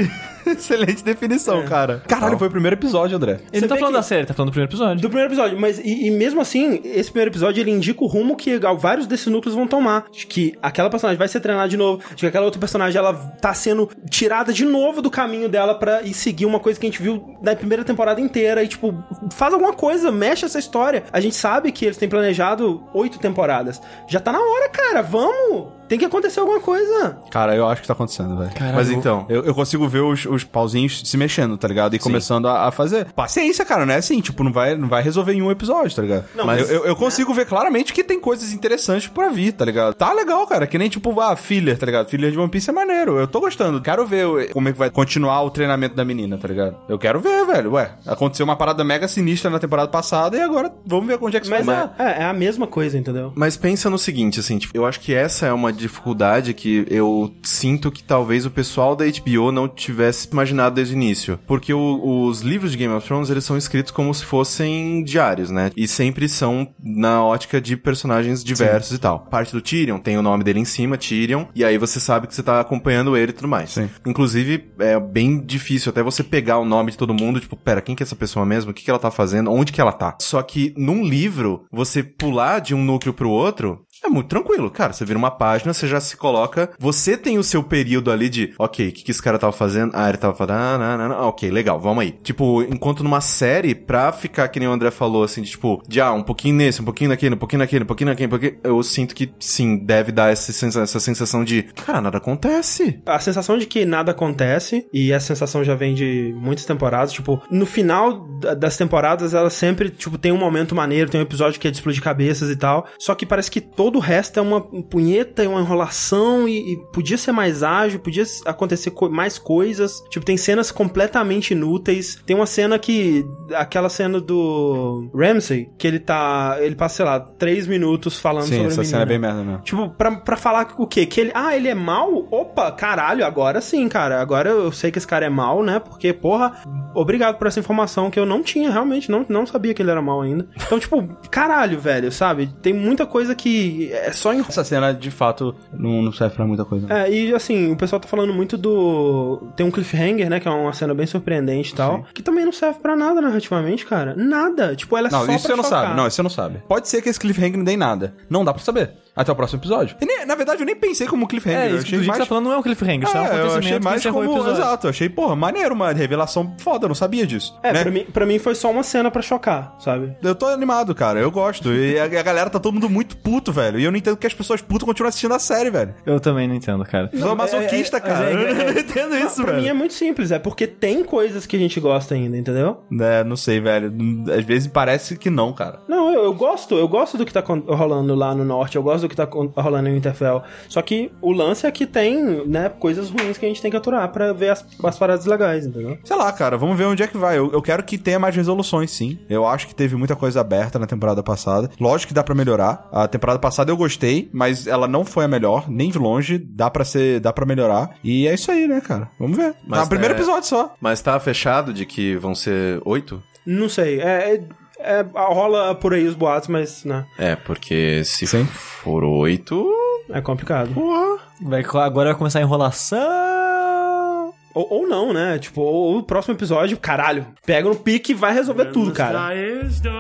excelente 0.53 1.03
definição, 1.03 1.63
cara. 1.65 2.01
Caralho, 2.07 2.37
foi 2.37 2.47
o 2.47 2.51
primeiro 2.51 2.75
episódio, 2.75 3.15
André. 3.15 3.39
Ele 3.51 3.61
não 3.61 3.67
tá 3.67 3.75
vê 3.75 3.79
falando 3.79 3.93
que- 3.95 3.99
da 3.99 4.03
série, 4.03 4.25
tá 4.25 4.33
falando 4.33 4.49
do 4.49 4.53
primeiro 4.53 4.69
episódio. 4.71 5.01
Do 5.01 5.09
primeiro 5.09 5.29
episódio, 5.33 5.59
mas 5.59 5.79
e, 5.79 6.07
e 6.07 6.11
mesmo 6.11 6.41
assim, 6.41 6.81
esse 6.83 7.09
primeiro 7.11 7.31
episódio 7.31 7.61
ele 7.61 7.71
indica 7.71 8.03
o 8.03 8.07
rumo 8.07 8.35
que 8.35 8.59
vários 8.79 9.07
desses 9.07 9.27
núcleos 9.27 9.55
vão 9.55 9.67
tomar. 9.67 10.05
De 10.11 10.25
que 10.27 10.53
aquela 10.61 10.89
personagem 10.89 11.17
vai 11.17 11.27
ser 11.27 11.39
treinada 11.39 11.67
de 11.69 11.77
novo, 11.77 12.01
de 12.09 12.15
que 12.15 12.25
aquela 12.27 12.45
outra 12.45 12.59
personagem 12.59 12.97
ela 12.97 13.13
tá 13.41 13.53
sendo 13.53 13.89
tirada 14.09 14.51
de 14.53 14.65
novo 14.65 15.01
do 15.01 15.09
caminho 15.09 15.49
dela 15.49 15.75
pra 15.75 16.01
ir 16.03 16.13
seguir 16.13 16.45
uma 16.45 16.59
coisa 16.59 16.79
que 16.79 16.85
a 16.85 16.89
gente 16.89 17.01
viu 17.01 17.35
na 17.41 17.55
primeira 17.55 17.83
temporada 17.83 18.19
inteira. 18.21 18.63
E 18.63 18.67
tipo, 18.67 18.93
faz 19.31 19.53
alguma 19.53 19.73
coisa, 19.73 20.11
mexe 20.11 20.45
essa 20.45 20.59
história. 20.59 21.03
A 21.11 21.19
gente 21.19 21.35
sabe 21.35 21.71
que 21.71 21.85
eles 21.85 21.97
têm 21.97 22.09
planejado 22.09 22.83
oito 22.93 23.19
temporadas. 23.19 23.81
Já 24.07 24.19
tá 24.19 24.31
na 24.31 24.39
hora, 24.39 24.69
cara, 24.69 25.01
vamos! 25.01 25.77
Tem 25.87 25.97
que 25.97 26.03
acontecer 26.03 26.41
alguma 26.41 26.59
coisa. 26.59 27.17
Cara, 27.31 27.55
eu 27.55 27.65
acho 27.65 27.81
que 27.81 27.87
tá 27.87 27.93
acontecendo, 27.93 28.37
velho. 28.37 28.51
Mas 28.75 28.89
então, 28.91 29.25
Eu, 29.29 29.45
eu 29.45 29.55
consigo 29.55 29.87
ver 29.87 30.01
os, 30.01 30.25
os 30.25 30.36
pauzinhos 30.43 31.01
se 31.05 31.17
mexendo, 31.17 31.57
tá 31.57 31.67
ligado? 31.67 31.95
E 31.95 31.99
começando 31.99 32.47
a, 32.47 32.67
a 32.67 32.71
fazer. 32.71 33.05
Paciência, 33.13 33.65
cara, 33.65 33.85
não 33.85 33.93
é 33.93 33.97
assim, 33.97 34.19
tipo, 34.21 34.43
não 34.43 34.51
vai, 34.51 34.75
não 34.75 34.87
vai 34.87 35.01
resolver 35.01 35.33
em 35.33 35.41
um 35.41 35.51
episódio, 35.51 35.95
tá 35.95 36.01
ligado? 36.01 36.25
Não, 36.35 36.45
mas 36.45 36.69
eu, 36.69 36.85
eu 36.85 36.95
consigo 36.95 37.33
ver 37.33 37.45
claramente 37.45 37.93
que 37.93 38.03
tem 38.03 38.19
coisas 38.19 38.51
interessantes 38.53 39.07
pra 39.07 39.29
vir, 39.29 39.53
tá 39.53 39.65
ligado? 39.65 39.93
Tá 39.93 40.13
legal, 40.13 40.45
cara. 40.47 40.67
Que 40.67 40.77
nem, 40.77 40.89
tipo, 40.89 41.19
ah, 41.19 41.35
filler, 41.35 41.77
tá 41.77 41.85
ligado? 41.85 42.09
Filler 42.09 42.31
de 42.31 42.39
One 42.39 42.49
Piece 42.49 42.69
é 42.69 42.73
maneiro. 42.73 43.17
Eu 43.17 43.27
tô 43.27 43.39
gostando. 43.39 43.81
Quero 43.81 44.05
ver 44.05 44.51
como 44.51 44.69
é 44.69 44.71
que 44.71 44.77
vai 44.77 44.89
continuar 44.89 45.41
o 45.43 45.49
treinamento 45.49 45.95
da 45.95 46.05
menina, 46.05 46.37
tá 46.37 46.47
ligado? 46.47 46.77
Eu 46.87 46.97
quero 46.99 47.19
ver, 47.19 47.45
velho. 47.45 47.73
Ué, 47.73 47.91
aconteceu 48.05 48.43
uma 48.43 48.55
parada 48.55 48.83
mega 48.83 49.07
sinistra 49.07 49.49
na 49.49 49.59
temporada 49.59 49.89
passada 49.89 50.37
e 50.37 50.41
agora 50.41 50.71
vamos 50.85 51.07
ver 51.07 51.17
onde 51.21 51.37
é 51.37 51.39
que 51.39 51.45
isso 51.45 51.55
Mas 51.55 51.65
vai 51.65 51.75
dar. 51.75 51.95
é, 51.97 52.23
é 52.23 52.25
a 52.25 52.33
mesma 52.33 52.67
coisa, 52.67 52.97
entendeu? 52.97 53.31
Mas 53.35 53.57
pensa 53.57 53.89
no 53.89 53.97
seguinte, 53.97 54.39
assim, 54.39 54.57
tipo, 54.57 54.75
eu 54.75 54.85
acho 54.85 54.99
que 54.99 55.13
essa 55.13 55.45
é 55.45 55.53
uma 55.53 55.71
dificuldade 55.71 56.53
que 56.53 56.85
eu 56.89 57.33
sinto 57.43 57.91
que 57.91 58.03
talvez 58.03 58.45
o 58.45 58.51
pessoal 58.51 58.95
da 58.95 59.05
HBO 59.05 59.51
não 59.51 59.67
tivesse 59.67 60.26
imaginado 60.31 60.75
desde 60.75 60.93
o 60.93 60.97
início. 60.97 61.39
Porque 61.47 61.73
o- 61.73 62.25
os 62.27 62.41
livros 62.41 62.71
de 62.71 62.77
Game 62.77 62.93
of 62.93 63.05
Thrones, 63.07 63.29
eles 63.29 63.43
são 63.43 63.57
escritos 63.57 63.91
como 63.91 64.13
se 64.13 64.25
fossem 64.25 65.03
diários, 65.03 65.49
né? 65.49 65.71
E 65.75 65.87
sempre 65.87 66.27
são 66.27 66.67
na 66.83 67.23
ótica 67.23 67.59
de 67.61 67.75
personagens 67.77 68.43
diversos 68.43 68.93
e 68.95 68.99
tal. 68.99 69.19
Parte 69.29 69.51
do 69.51 69.61
Tyrion 69.61 69.99
tem 69.99 70.17
o 70.17 70.21
nome 70.21 70.43
dele 70.43 70.59
em 70.59 70.65
cima, 70.65 70.97
Tyrion, 70.97 71.45
e 71.55 71.63
aí 71.63 71.77
você 71.77 71.99
sabe 71.99 72.27
que 72.27 72.35
você 72.35 72.43
tá 72.43 72.59
acompanhando 72.59 73.15
ele 73.15 73.31
e 73.31 73.33
tudo 73.33 73.47
mais. 73.47 73.71
Sim. 73.71 73.89
Inclusive, 74.05 74.65
é 74.79 74.99
bem 74.99 75.39
difícil 75.45 75.89
até 75.89 76.01
você 76.03 76.23
pegar 76.23 76.57
o 76.59 76.65
nome 76.65 76.91
de 76.91 76.97
todo 76.97 77.13
mundo, 77.13 77.39
tipo, 77.39 77.55
pera, 77.55 77.81
quem 77.81 77.95
que 77.95 78.03
é 78.03 78.05
essa 78.05 78.15
pessoa 78.15 78.45
mesmo? 78.45 78.71
O 78.71 78.73
que, 78.73 78.83
que 78.83 78.89
ela 78.89 78.99
tá 78.99 79.11
fazendo? 79.11 79.51
Onde 79.51 79.71
que 79.71 79.81
ela 79.81 79.91
tá? 79.91 80.15
Só 80.21 80.41
que 80.41 80.73
num 80.77 81.03
livro, 81.03 81.65
você 81.71 82.03
pular 82.03 82.59
de 82.59 82.73
um 82.75 82.83
núcleo 82.83 83.13
pro 83.13 83.29
outro, 83.29 83.85
é 84.03 84.09
muito 84.09 84.27
tranquilo, 84.27 84.69
cara. 84.69 84.93
Você 84.93 85.05
vira 85.05 85.17
uma 85.17 85.31
página, 85.31 85.73
você 85.73 85.87
já 85.87 85.99
se 85.99 86.15
coloca. 86.17 86.69
Você 86.79 87.17
tem 87.17 87.37
o 87.37 87.43
seu 87.43 87.63
período 87.63 88.11
ali 88.11 88.29
de, 88.29 88.53
ok, 88.57 88.89
o 88.89 88.91
que, 88.91 89.03
que 89.03 89.11
esse 89.11 89.21
cara 89.21 89.37
tava 89.39 89.51
fazendo? 89.53 89.91
Ah, 89.93 90.09
ele 90.09 90.17
tava 90.17 90.33
falando, 90.35 90.51
ah, 90.57 90.77
não, 90.77 90.97
não, 90.97 91.09
não. 91.17 91.27
Ok, 91.27 91.49
legal, 91.49 91.79
vamos 91.79 92.03
aí. 92.03 92.11
Tipo, 92.11 92.61
enquanto 92.63 93.03
numa 93.03 93.21
série, 93.21 93.73
pra 93.75 94.11
ficar 94.11 94.47
que 94.49 94.59
nem 94.59 94.67
o 94.67 94.71
André 94.71 94.91
falou, 94.91 95.23
assim, 95.23 95.41
de 95.41 95.51
tipo, 95.51 95.81
de 95.87 95.99
ah, 96.01 96.11
um 96.11 96.23
pouquinho 96.23 96.55
nesse, 96.55 96.81
um 96.81 96.85
pouquinho 96.85 97.09
naquele, 97.09 97.35
um 97.35 97.37
pouquinho 97.37 97.59
naquele, 97.59 97.83
um 97.83 97.87
pouquinho 97.87 98.09
naquele, 98.09 98.27
um 98.27 98.29
pouquinho. 98.29 98.57
Eu 98.63 98.81
sinto 98.83 99.15
que 99.15 99.31
sim, 99.39 99.77
deve 99.77 100.11
dar 100.11 100.31
essa 100.31 100.51
sensa- 100.51 100.81
essa 100.81 100.99
sensação 100.99 101.43
de, 101.43 101.63
cara, 101.63 102.01
nada 102.01 102.17
acontece. 102.17 103.01
A 103.05 103.19
sensação 103.19 103.57
de 103.57 103.65
que 103.65 103.85
nada 103.85 104.11
acontece, 104.11 104.87
e 104.93 105.11
essa 105.11 105.27
sensação 105.27 105.63
já 105.63 105.75
vem 105.75 105.93
de 105.93 106.33
muitas 106.37 106.65
temporadas, 106.65 107.11
tipo, 107.13 107.41
no 107.49 107.65
final 107.65 108.25
da- 108.39 108.53
das 108.53 108.77
temporadas, 108.77 109.33
ela 109.33 109.49
sempre, 109.49 109.89
tipo, 109.89 110.17
tem 110.17 110.31
um 110.31 110.37
momento 110.37 110.75
maneiro, 110.75 111.09
tem 111.09 111.19
um 111.19 111.23
episódio 111.23 111.59
que 111.59 111.67
é 111.67 111.71
de 111.71 111.77
explodir 111.77 112.01
cabeças 112.03 112.49
e 112.49 112.55
tal, 112.55 112.85
só 112.99 113.13
que 113.15 113.25
parece 113.25 113.49
que 113.51 113.61
todo 113.61 113.86
o 113.95 113.99
resto 114.01 114.37
é 114.37 114.41
uma 114.41 114.59
punheta, 114.61 115.43
é 115.43 115.47
uma 115.47 115.61
enrolação, 115.61 116.47
e, 116.47 116.73
e 116.73 116.77
podia 116.93 117.17
ser 117.17 117.31
mais 117.31 117.63
ágil, 117.63 117.99
podia 117.99 118.23
acontecer 118.45 118.91
co- 118.91 119.09
mais 119.09 119.37
coisas, 119.39 120.03
tipo, 120.09 120.25
tem 120.25 120.35
cenas 120.37 120.71
completamente 120.71 121.51
inúteis, 121.51 122.21
tem 122.25 122.35
uma 122.35 122.45
cena 122.45 122.77
que, 122.77 123.25
aquela 123.55 123.89
cena 123.89 124.19
do 124.19 125.09
Ramsey, 125.15 125.69
que 125.77 125.87
ele 125.87 125.99
tá, 125.99 126.57
ele 126.59 126.75
passa, 126.75 126.95
sei 126.97 127.05
lá, 127.05 127.19
três 127.19 127.67
minutos 127.67 128.19
falando 128.19 128.43
Sim, 128.45 128.55
sobre 128.55 128.67
essa 128.67 128.83
cena 128.83 129.03
é 129.03 129.05
bem 129.05 129.19
merda 129.19 129.43
mesmo. 129.43 129.61
Tipo, 129.61 129.89
pra, 129.89 130.11
pra 130.17 130.35
falar 130.37 130.73
o 130.77 130.87
quê? 130.87 131.05
Que 131.05 131.21
ele. 131.21 131.31
Ah, 131.33 131.55
ele 131.55 131.67
é 131.67 131.75
mal? 131.75 132.27
Opa, 132.31 132.71
caralho, 132.71 133.25
agora 133.25 133.61
sim, 133.61 133.87
cara. 133.87 134.21
Agora 134.21 134.49
eu 134.49 134.71
sei 134.71 134.91
que 134.91 134.97
esse 134.97 135.07
cara 135.07 135.25
é 135.25 135.29
mal, 135.29 135.63
né? 135.63 135.79
Porque, 135.79 136.11
porra, 136.13 136.61
obrigado 136.95 137.37
por 137.37 137.47
essa 137.47 137.59
informação 137.59 138.09
que 138.09 138.19
eu 138.19 138.25
não 138.25 138.41
tinha, 138.43 138.71
realmente. 138.71 139.09
Não, 139.11 139.25
não 139.29 139.45
sabia 139.45 139.73
que 139.73 139.81
ele 139.81 139.91
era 139.91 140.01
mal 140.01 140.21
ainda. 140.21 140.47
Então, 140.65 140.79
tipo, 140.79 141.01
caralho, 141.29 141.79
velho, 141.79 142.11
sabe? 142.11 142.49
Tem 142.61 142.73
muita 142.73 143.05
coisa 143.05 143.35
que 143.35 143.76
é 143.85 144.11
só 144.11 144.33
em. 144.33 144.39
Essa 144.39 144.63
cena, 144.63 144.93
de 144.93 145.11
fato, 145.11 145.55
não, 145.71 146.01
não 146.01 146.11
serve 146.11 146.35
pra 146.35 146.45
muita 146.45 146.65
coisa. 146.65 146.87
É, 146.91 147.11
e 147.11 147.33
assim, 147.33 147.71
o 147.71 147.77
pessoal 147.77 147.99
tá 147.99 148.07
falando 148.07 148.33
muito 148.33 148.57
do. 148.57 149.41
Tem 149.55 149.65
um 149.65 149.71
cliffhanger, 149.71 150.29
né? 150.29 150.39
Que 150.39 150.47
é 150.47 150.51
uma 150.51 150.73
cena 150.73 150.93
bem 150.93 151.05
surpreendente 151.05 151.73
e 151.73 151.75
tal. 151.75 152.05
Que 152.13 152.21
também 152.21 152.45
não 152.45 152.51
serve 152.51 152.79
pra 152.79 152.95
nada 152.95 153.21
narrativamente, 153.21 153.85
cara. 153.85 154.15
Nada. 154.15 154.75
Tipo, 154.75 154.97
ela 154.97 155.07
é 155.07 155.11
Não, 155.11 155.25
só 155.25 155.31
isso 155.31 155.47
pra 155.47 155.55
você 155.55 155.61
não 155.61 155.69
sabe. 155.69 155.95
Não, 155.95 156.07
isso 156.07 156.15
você 156.15 156.23
não 156.23 156.29
sabe. 156.29 156.61
Pode 156.67 156.87
ser 156.87 157.01
que 157.01 157.09
esse 157.09 157.19
cliffhanger 157.19 157.57
não 157.57 157.63
dê 157.63 157.73
em 157.73 157.77
nada. 157.77 158.13
Não 158.29 158.43
dá 158.43 158.53
pra 158.53 158.63
saber. 158.63 158.91
Até 159.17 159.31
o 159.31 159.35
próximo 159.35 159.59
episódio. 159.59 159.97
E 159.99 160.05
nem- 160.05 160.25
na 160.25 160.35
verdade, 160.35 160.61
eu 160.61 160.65
nem 160.65 160.75
pensei 160.75 161.07
como 161.07 161.27
cliffhanger. 161.27 161.59
É, 161.59 161.71
eu 161.71 161.75
isso 161.77 161.85
que 161.85 161.95
achei 161.95 161.99
que 162.01 162.05
mais... 162.07 162.17
você 162.19 162.23
tá 162.23 162.29
falando 162.29 162.45
não 162.45 162.53
é 162.53 162.57
um 162.57 162.61
cliffhanger, 162.61 163.03
isso 163.07 163.17
é 163.17 163.19
um 163.19 163.23
É, 163.23 163.27
eu 163.27 163.31
acontecimento 163.31 163.57
achei 163.65 163.79
que 163.79 163.83
mais 163.85 164.05
o 164.05 164.13
como... 164.13 164.23
episódio. 164.31 164.51
Exato, 164.61 164.87
eu 164.87 164.89
achei, 164.91 165.09
porra, 165.09 165.35
maneiro, 165.35 165.73
uma 165.73 165.91
revelação 165.91 166.55
foda, 166.59 166.85
eu 166.85 166.87
não 166.89 166.95
sabia 166.95 167.25
disso. 167.25 167.57
É, 167.63 167.73
né? 167.73 167.81
pra, 167.81 167.91
mim, 167.91 168.03
pra 168.05 168.25
mim 168.25 168.39
foi 168.39 168.53
só 168.55 168.69
uma 168.71 168.83
cena 168.83 169.09
pra 169.11 169.21
chocar, 169.21 169.75
sabe? 169.79 170.15
Eu 170.21 170.35
tô 170.35 170.45
animado, 170.47 170.93
cara, 170.93 171.19
eu 171.19 171.31
gosto. 171.31 171.73
E 171.73 171.99
a, 171.99 172.03
a 172.05 172.07
galera 172.23 172.49
tá 172.49 172.59
todo 172.59 172.73
mundo 172.73 172.89
muito 172.89 173.17
puto, 173.17 173.51
velho. 173.51 173.79
E 173.79 173.83
eu 173.83 173.91
não 173.91 173.97
entendo 173.97 174.17
que 174.17 174.27
as 174.27 174.33
pessoas 174.33 174.61
putas 174.61 174.85
continuam 174.85 175.09
assistindo 175.09 175.33
a 175.33 175.39
série, 175.39 175.69
velho. 175.69 175.95
Eu 176.05 176.19
também 176.19 176.47
não 176.47 176.55
entendo, 176.55 176.83
cara. 176.85 177.09
Sou 177.17 177.35
masoquista, 177.35 177.97
é- 177.97 177.99
é- 177.99 178.01
cara. 178.01 178.25
é- 178.29 178.33
é- 178.33 178.69
eu 178.69 178.73
não 178.73 178.79
entendo 178.79 179.15
isso, 179.17 179.35
pra 179.41 179.51
velho. 179.53 179.63
mim 179.63 179.67
é 179.69 179.73
muito 179.73 179.93
simples, 179.93 180.31
é 180.31 180.37
porque 180.39 180.67
tem 180.67 181.03
coisas 181.03 181.45
que 181.45 181.55
a 181.55 181.59
gente 181.59 181.79
gosta 181.79 182.13
ainda, 182.13 182.37
entendeu? 182.37 182.83
É, 182.99 183.23
não 183.23 183.35
sei, 183.35 183.59
velho. 183.59 183.91
Às 184.37 184.43
vezes 184.45 184.67
parece 184.67 185.17
que 185.17 185.29
não, 185.29 185.53
cara. 185.53 185.79
Não, 185.87 186.13
eu, 186.13 186.23
eu 186.25 186.33
gosto, 186.33 186.75
eu 186.75 186.87
gosto 186.87 187.17
do 187.17 187.25
que 187.25 187.33
tá 187.33 187.43
rolando 187.47 188.13
lá 188.15 188.35
no 188.35 188.43
norte, 188.45 188.75
eu 188.75 188.83
gosto 188.83 189.06
do 189.07 189.09
que 189.09 189.15
tá 189.15 189.27
rolando 189.61 189.89
em 189.89 189.93
Winterfell. 189.93 190.43
Só 190.69 190.81
que 190.81 191.11
o 191.21 191.31
lance 191.31 191.65
é 191.65 191.71
que 191.71 191.85
tem, 191.85 192.45
né, 192.47 192.69
coisas 192.69 193.09
ruins 193.09 193.37
que 193.37 193.45
a 193.45 193.49
gente 193.49 193.61
tem 193.61 193.71
que 193.71 193.77
aturar 193.77 194.07
pra 194.11 194.33
ver 194.33 194.49
as, 194.49 194.65
as 194.83 194.97
paradas 194.97 195.25
legais, 195.25 195.65
entendeu? 195.65 195.97
Sei 196.03 196.15
lá, 196.15 196.31
cara, 196.31 196.57
vamos 196.57 196.77
ver 196.77 196.85
onde 196.85 197.03
é 197.03 197.07
que 197.07 197.17
vai. 197.17 197.37
Eu, 197.37 197.51
eu 197.51 197.61
quero 197.61 197.83
que 197.83 197.97
tenha 197.97 198.19
mais 198.19 198.35
resoluções, 198.35 198.91
sim. 198.91 199.17
Eu 199.29 199.45
acho 199.47 199.67
que 199.67 199.75
teve 199.75 199.95
muita 199.95 200.15
coisa 200.15 200.41
aberta 200.41 200.77
na 200.79 200.85
temporada 200.87 201.21
passada. 201.23 201.69
Lógico 201.79 202.09
que 202.09 202.13
dá 202.13 202.23
pra 202.23 202.35
melhorar. 202.35 202.87
A 202.91 203.07
temporada 203.07 203.39
passada 203.39 203.71
eu 203.71 203.77
gostei, 203.77 204.29
mas 204.33 204.67
ela 204.67 204.87
não 204.87 205.03
foi 205.05 205.25
a 205.25 205.27
melhor, 205.27 205.69
nem 205.69 205.89
de 205.89 205.97
longe. 205.97 206.37
Dá 206.37 206.69
pra 206.69 206.83
ser, 206.85 207.19
dá 207.19 207.31
para 207.33 207.45
melhorar. 207.45 207.91
E 208.03 208.27
é 208.27 208.33
isso 208.33 208.51
aí, 208.51 208.67
né, 208.67 208.81
cara? 208.81 209.09
Vamos 209.19 209.37
ver. 209.37 209.53
Mas 209.65 209.79
Mas, 209.79 209.89
primeiro 209.89 210.13
é- 210.13 210.17
episódio 210.17 210.47
só. 210.47 210.75
Mas 210.81 211.01
tá 211.01 211.19
fechado 211.19 211.73
de 211.73 211.85
que 211.85 212.15
vão 212.17 212.33
ser 212.35 212.81
oito? 212.85 213.21
Não 213.45 213.69
sei. 213.69 214.01
É, 214.01 214.35
é- 214.35 214.43
é- 214.79 215.05
rola 215.15 215.75
por 215.75 215.93
aí 215.93 216.05
os 216.05 216.15
boatos, 216.15 216.47
mas 216.49 216.83
né, 216.85 217.05
É, 217.17 217.35
porque 217.35 218.03
se 218.05 218.25
Sim. 218.27 218.45
for 218.45 219.03
oito. 219.03 219.67
é 220.09 220.21
complicado. 220.21 220.73
Porra. 220.73 221.17
Vai, 221.41 221.61
agora 221.63 222.09
vai 222.09 222.15
começar 222.17 222.39
a 222.39 222.41
enrolação. 222.41 224.33
Ou, 224.53 224.67
ou 224.71 224.87
não, 224.87 225.13
né? 225.13 225.37
Tipo, 225.37 225.61
ou 225.61 225.97
o 225.99 226.03
próximo 226.03 226.33
episódio, 226.33 226.77
caralho, 226.77 227.27
pega 227.45 227.69
no 227.69 227.75
pique 227.75 228.11
e 228.13 228.15
vai 228.15 228.33
resolver 228.33 228.65
tudo, 228.71 228.91
cara. 228.91 229.29
sky 229.33 229.65
is 229.67 229.79
dark 229.81 229.95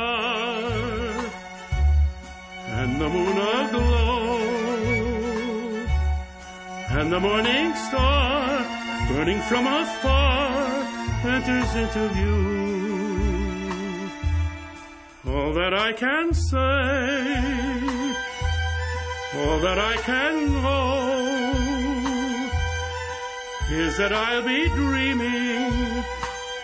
and 2.79 2.97
the 2.99 3.07
moon 3.07 3.37
aglow 3.63 4.39
and 6.99 7.09
the 7.09 7.19
morning 7.19 7.73
star 7.75 8.65
burning 9.09 9.39
from 9.41 9.67
afar 9.67 10.85
enters 11.25 11.75
into 11.75 12.07
view 12.13 12.66
all 15.27 15.53
that 15.53 15.73
I 15.73 15.93
can 15.93 16.33
say 16.33 16.57
all 19.35 19.59
that 19.59 19.77
I 19.77 19.97
can 20.05 20.61
know 20.61 21.17
is 23.71 23.97
that 23.97 24.13
I'll 24.13 24.43
be 24.43 24.69
dreaming 24.69 25.67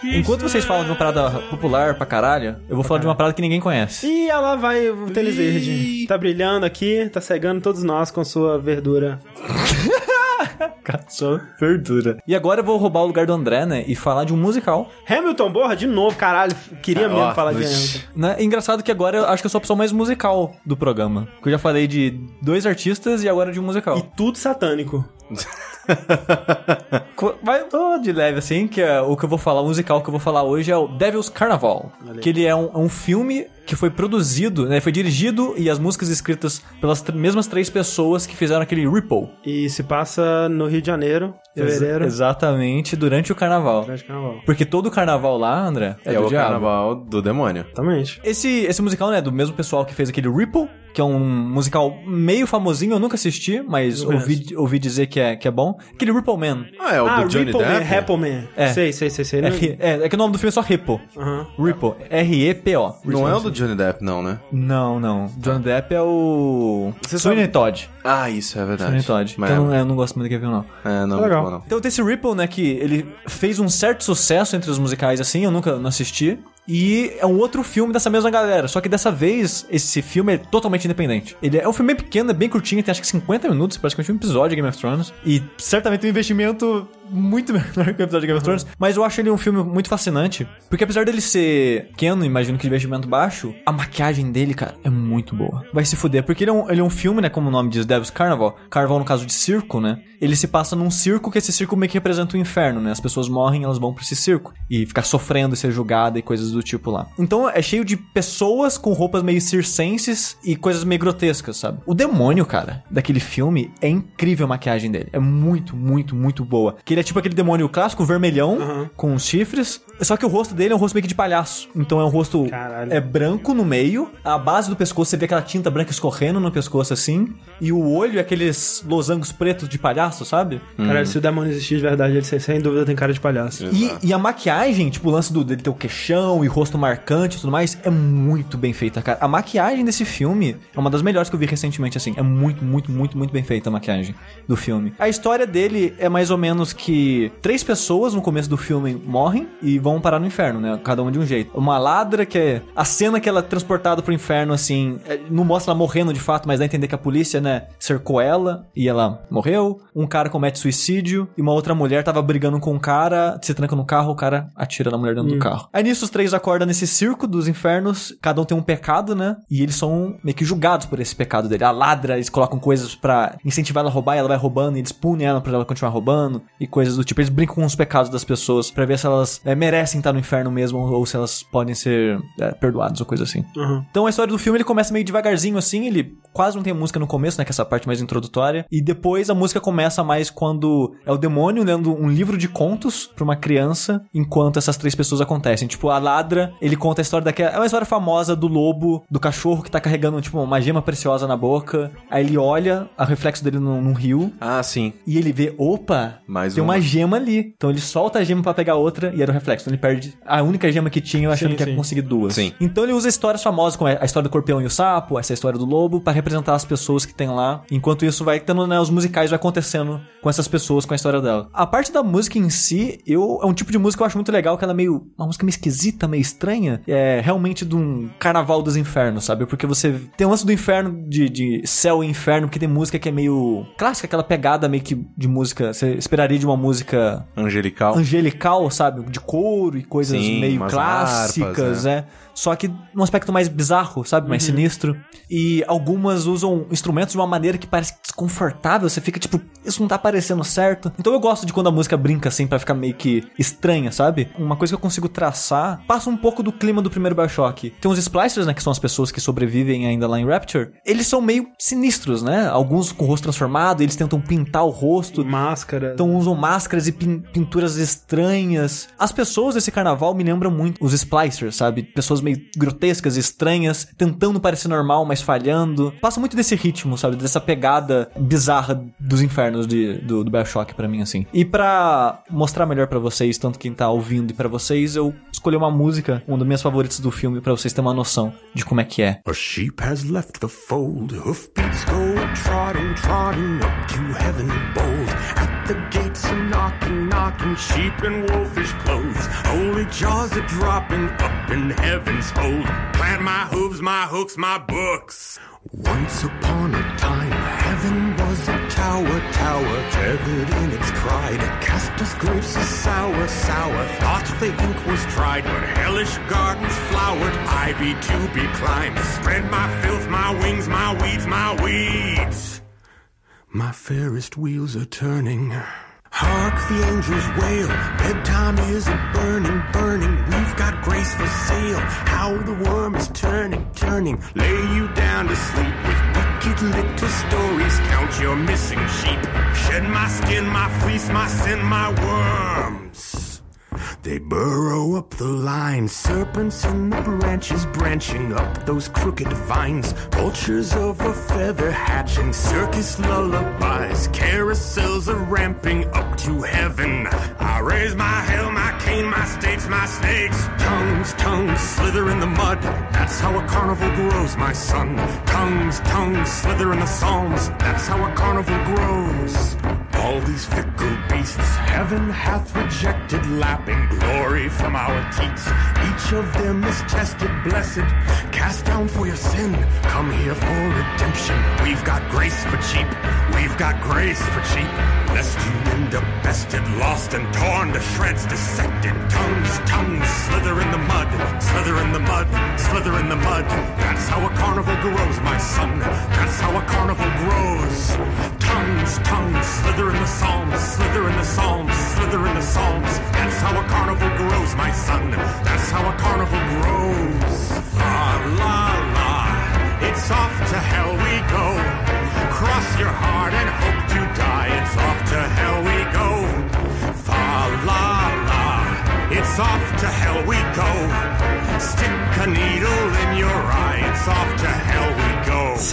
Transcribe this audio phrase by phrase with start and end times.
[0.06, 3.34] Enquanto vocês falam de uma parada popular pra caralho, eu vou falar de uma parada
[3.34, 4.06] que ninguém conhece.
[4.06, 6.06] E ela vai o tênis verde.
[6.08, 9.18] Tá brilhando aqui, tá cegando todos nós com sua verdura.
[10.84, 12.18] Caçou verdura.
[12.28, 13.84] E agora eu vou roubar o lugar do André, né?
[13.88, 14.90] E falar de um musical.
[15.10, 16.56] Hamilton, borra, de novo, caralho.
[16.82, 17.64] Queria mesmo ó, falar de.
[17.66, 18.00] Hamilton.
[18.16, 18.36] Né?
[18.40, 21.28] Engraçado que agora eu acho que eu sou a pessoa mais musical do programa.
[21.36, 23.98] Porque eu já falei de dois artistas e agora de um musical.
[23.98, 25.04] E tudo satânico.
[27.16, 30.02] Co- Vai tô de leve assim, que é o que eu vou falar, o musical
[30.02, 31.92] que eu vou falar hoje é o Devil's Carnival.
[32.22, 34.80] Que ele é um, é um filme que foi produzido, né?
[34.82, 39.30] Foi dirigido e as músicas escritas pelas tr- mesmas três pessoas que fizeram aquele Ripple.
[39.46, 42.04] E se passa no Rio de Janeiro, fevereiro.
[42.06, 43.82] Ex- exatamente, durante o carnaval.
[43.84, 44.36] Durante o carnaval.
[44.46, 46.46] Porque todo o carnaval lá, André, é, É, do o diabo.
[46.50, 47.64] carnaval do demônio.
[47.66, 48.20] Exatamente.
[48.24, 51.98] Esse, esse musical, né, do mesmo pessoal que fez aquele Ripple, que é um musical
[52.06, 55.78] meio famosinho, eu nunca assisti, mas ouvi, ouvi dizer que é, que é bom.
[55.94, 56.66] Aquele Ripple Man.
[56.80, 57.96] Ah, é o ah, do Johnny Ripple Man, Depp?
[57.96, 58.44] Ripple Man.
[58.56, 58.68] É.
[58.74, 59.40] Sei, sei, sei, sei.
[59.40, 61.00] É, Não- ri- é, é que o nome do filme é só Ripple.
[61.18, 61.48] Aham.
[61.58, 61.94] Ripple.
[62.10, 62.94] R-E-P-O.
[63.06, 64.40] Não é o do Johnny Depp, não, né?
[64.52, 65.26] Não, não.
[65.38, 66.94] John Depp é o.
[67.02, 67.90] Você Sweeney sabe- Todd.
[68.04, 68.84] Ah, isso é verdade.
[69.02, 69.36] Sweeney Todd.
[69.38, 70.66] Mas, Então eu não gosto muito do Kevin, não.
[70.86, 71.44] é, não, Tá legal.
[71.44, 71.64] bom, não.
[71.66, 75.44] Então tem esse Ripple, né, que ele fez um certo sucesso entre os musicais, assim,
[75.44, 76.38] eu nunca não assisti.
[76.68, 78.68] E é um outro filme dessa mesma galera.
[78.68, 81.36] Só que dessa vez, esse filme é totalmente independente.
[81.42, 84.12] Ele é um filme bem pequeno, é bem curtinho, tem acho que 50 minutos, praticamente
[84.12, 85.14] um episódio de Game of Thrones.
[85.26, 88.66] E certamente um investimento muito menor que o episódio de Game of Thrones.
[88.78, 90.48] Mas eu acho ele um filme muito fascinante.
[90.70, 94.90] Porque apesar dele ser pequeno, imagino que de investimento baixo, a maquiagem dele, cara, é
[94.90, 95.66] muito boa.
[95.74, 96.24] Vai se fuder.
[96.24, 98.58] Porque ele é um, ele é um filme, né, como o nome diz, Devil's Carnival.
[98.70, 100.02] Carnival no caso de circo, né?
[100.22, 102.92] Ele se passa num circo que esse circo meio que representa o inferno, né?
[102.92, 104.54] As pessoas morrem, elas vão pra esse circo.
[104.70, 107.08] E ficar sofrendo e ser julgada e coisas do tipo lá.
[107.20, 111.80] Então é cheio de pessoas com roupas meio circenses e coisas meio grotescas, sabe?
[111.86, 115.10] O demônio, cara, daquele filme é incrível a maquiagem dele.
[115.12, 116.78] É muito, muito, muito boa.
[116.86, 118.90] Que ele é tipo aquele demônio clássico, vermelhão, Aham.
[118.96, 119.82] com os chifres.
[120.02, 121.70] Só que o rosto dele é um rosto meio que de palhaço.
[121.76, 122.48] Então é um rosto.
[122.50, 122.92] Caralho.
[122.94, 124.10] É branco no meio.
[124.24, 127.30] A base do pescoço você vê aquela tinta branca escorrendo no pescoço assim.
[127.62, 130.62] E o olho é aqueles losangos pretos de palhaço, sabe?
[130.78, 133.66] Caralho, se o demônio existir de verdade, ele sem- sem dúvida tem cara de palhaço.
[133.72, 137.38] E, e a maquiagem, tipo, o lance do, dele ter o queixão e rosto marcante
[137.38, 139.18] e tudo mais, é muito bem feita, cara.
[139.22, 142.14] A maquiagem desse filme é uma das melhores que eu vi recentemente, assim.
[142.18, 144.14] É muito, muito, muito, muito bem feita a maquiagem
[144.48, 144.94] do filme.
[145.00, 149.48] A história dele é mais ou menos que três pessoas no começo do filme morrem
[149.62, 150.78] e vão parar no inferno, né?
[150.84, 151.58] Cada uma de um jeito.
[151.58, 152.62] Uma ladra que é.
[152.76, 156.20] A cena que ela é transportada pro inferno, assim, é- não mostra ela morrendo de
[156.20, 159.80] fato, mas dá a entender que a polícia, né, cercou ela e ela morreu.
[159.96, 163.78] Um cara comete suicídio e uma outra mulher tava brigando com um cara, se tranca
[163.78, 165.70] no carro, o cara atira na mulher dentro do carro.
[165.72, 169.38] Aí nisso os três acordam nesse circo dos infernos, cada um tem um pecado, né?
[169.50, 171.64] E eles são meio que julgados por esse pecado dele.
[171.64, 174.80] A ladra, eles colocam coisas pra incentivar ela a roubar e ela vai roubando, e
[174.80, 177.22] eles punem ela pra ela continuar roubando e coisas do tipo.
[177.22, 180.18] Eles brincam com os pecados das pessoas pra ver se elas é, merecem estar no
[180.20, 183.46] inferno mesmo ou se elas podem ser é, perdoadas ou coisa assim.
[183.56, 183.86] Uhum.
[183.92, 187.00] Então a história do filme ele começa meio devagarzinho assim, ele quase não tem música
[187.00, 190.32] no começo, né, que é essa parte mais introdutória, e depois a música começa mais
[190.32, 194.96] quando é o demônio lendo um livro de contos pra uma criança, enquanto essas três
[194.96, 195.68] pessoas acontecem.
[195.68, 199.20] Tipo, a ladra, ele conta a história daquela, é uma história famosa do lobo, do
[199.20, 201.92] cachorro que tá carregando tipo uma gema preciosa na boca.
[202.10, 204.94] Aí ele olha o reflexo dele num, num rio Ah, sim.
[205.06, 206.74] e ele vê, opa, Mais tem uma.
[206.74, 207.54] uma gema ali.
[207.56, 209.64] Então ele solta a gema pra pegar outra e era o reflexo.
[209.66, 211.76] Então ele perde a única gema que tinha, achando Sim, que ia sim.
[211.76, 212.34] conseguir duas.
[212.34, 212.54] Sim.
[212.60, 215.58] Então ele usa histórias famosas, como a história do corpião e o sapo, essa história
[215.58, 217.64] do lobo, pra representar as pessoas que tem lá.
[217.72, 221.22] Enquanto isso vai tendo, né, os musicais vai acontecendo com essas pessoas, com a história
[221.22, 221.50] dela.
[221.54, 224.18] A parte da música em si, eu é um tipo de música que eu acho
[224.18, 226.82] muito legal, que ela é meio uma música meio esquisita, meio estranha.
[226.88, 229.46] É realmente de um carnaval dos infernos, sabe?
[229.46, 232.98] Porque você tem o lance do inferno de, de céu e inferno, porque tem música
[233.00, 236.62] que é meio clássica, aquela pegada meio que de música, você esperaria de uma uma
[236.62, 237.98] música Angelical.
[237.98, 239.04] angelical, sabe?
[239.10, 242.06] De couro e coisas Sim, meio clássicas, harpas, é.
[242.34, 244.30] Só que num aspecto mais bizarro, sabe?
[244.30, 244.96] Mais sinistro.
[245.30, 248.90] E algumas usam instrumentos de uma maneira que parece desconfortável.
[248.90, 250.92] Você fica tipo, isso não tá parecendo certo.
[251.00, 254.30] Então eu gosto de quando a música brinca assim pra ficar meio que estranha, sabe?
[254.38, 257.70] Uma coisa que eu consigo traçar passa um pouco do clima do primeiro Bioshock.
[257.82, 258.54] Tem uns splicers, né?
[258.54, 260.72] Que são as pessoas que sobrevivem ainda lá em Rapture.
[260.86, 262.48] Eles são meio sinistros, né?
[262.48, 265.24] Alguns com o rosto transformado, eles tentam pintar o rosto.
[265.26, 265.92] Máscara.
[265.94, 268.88] Então usam máscaras e pin- pinturas estranhas.
[268.98, 271.84] As pessoas desse carnaval me lembram muito os splicers, sabe?
[271.84, 275.94] Pessoas meio grotescas, estranhas, tentando parecer normal, mas falhando.
[276.02, 277.16] Passa muito desse ritmo, sabe?
[277.16, 281.26] Dessa pegada bizarra dos infernos de, do, do Bioshock pra mim, assim.
[281.34, 285.56] E pra mostrar melhor pra vocês, tanto quem tá ouvindo e pra vocês, eu escolhi
[285.56, 288.82] uma música, uma das minhas favoritas do filme, pra vocês terem uma noção de como
[288.82, 289.20] é que é.
[289.28, 292.14] A sheep has left the fold, hoofbeats go
[292.44, 295.53] trotting, trotting up to heaven bold.
[295.68, 299.28] The gates a knocking, knocking, sheep in wolfish clothes.
[299.48, 302.66] Holy jaws are dropping up in heaven's hold.
[302.94, 305.40] Plant my hooves, my hooks, my books.
[305.72, 311.40] Once upon a time, heaven was a tower, tower, tethered in its pride.
[311.62, 313.86] Cast us grapes of sour, sour.
[314.02, 317.34] Thought the ink was dried, but hellish gardens flowered.
[317.48, 319.00] Ivy to be climbed.
[319.00, 322.63] Spread my filth, my wings, my weeds, my weeds.
[323.56, 325.52] My fairest wheels are turning.
[326.10, 327.68] Hark the angels wail.
[328.00, 330.16] Bedtime is a burning, burning.
[330.26, 331.78] We've got grace for sale.
[331.78, 334.20] How the worm is turning, turning.
[334.34, 337.78] Lay you down to sleep with wicked little stories.
[337.92, 339.22] Count your missing sheep.
[339.68, 343.33] Shed my skin, my fleece, my sin, my worms.
[344.04, 349.94] They burrow up the line, serpents in the branches branching up those crooked vines.
[350.12, 354.10] Vultures of a feather hatching, circus lullabies.
[354.10, 357.08] Carousels are ramping up to heaven.
[357.40, 360.48] I raise my hell, my cane, my stakes, my snakes.
[360.58, 362.62] Tongues, tongues slither in the mud.
[362.62, 364.98] That's how a carnival grows, my son.
[365.26, 367.48] Tongues, tongues slither in the psalms.
[367.52, 369.56] That's how a carnival grows.
[370.04, 375.48] All these fickle beasts heaven hath rejected, lapping glory from our teats.
[375.88, 377.88] Each of them is tested, blessed,
[378.34, 379.54] cast down for your sin.
[379.84, 381.40] Come here for redemption.
[381.64, 382.90] We've got grace for cheap.
[383.36, 384.72] We've got grace for cheap.
[385.14, 388.94] Lest you end up bested, lost and torn to shreds, dissected.
[389.10, 391.10] Tongues, tongues slither in the mud,
[391.42, 392.28] slither in the mud,
[392.60, 393.46] slither in the mud.
[393.78, 395.80] That's how a carnival grows, my son.
[395.80, 397.96] That's how a carnival grows.
[398.40, 403.00] Tongues, tongues slither in the psalms, slither in the psalms, slither in the psalms.
[403.14, 404.23] That's how a carnival grows,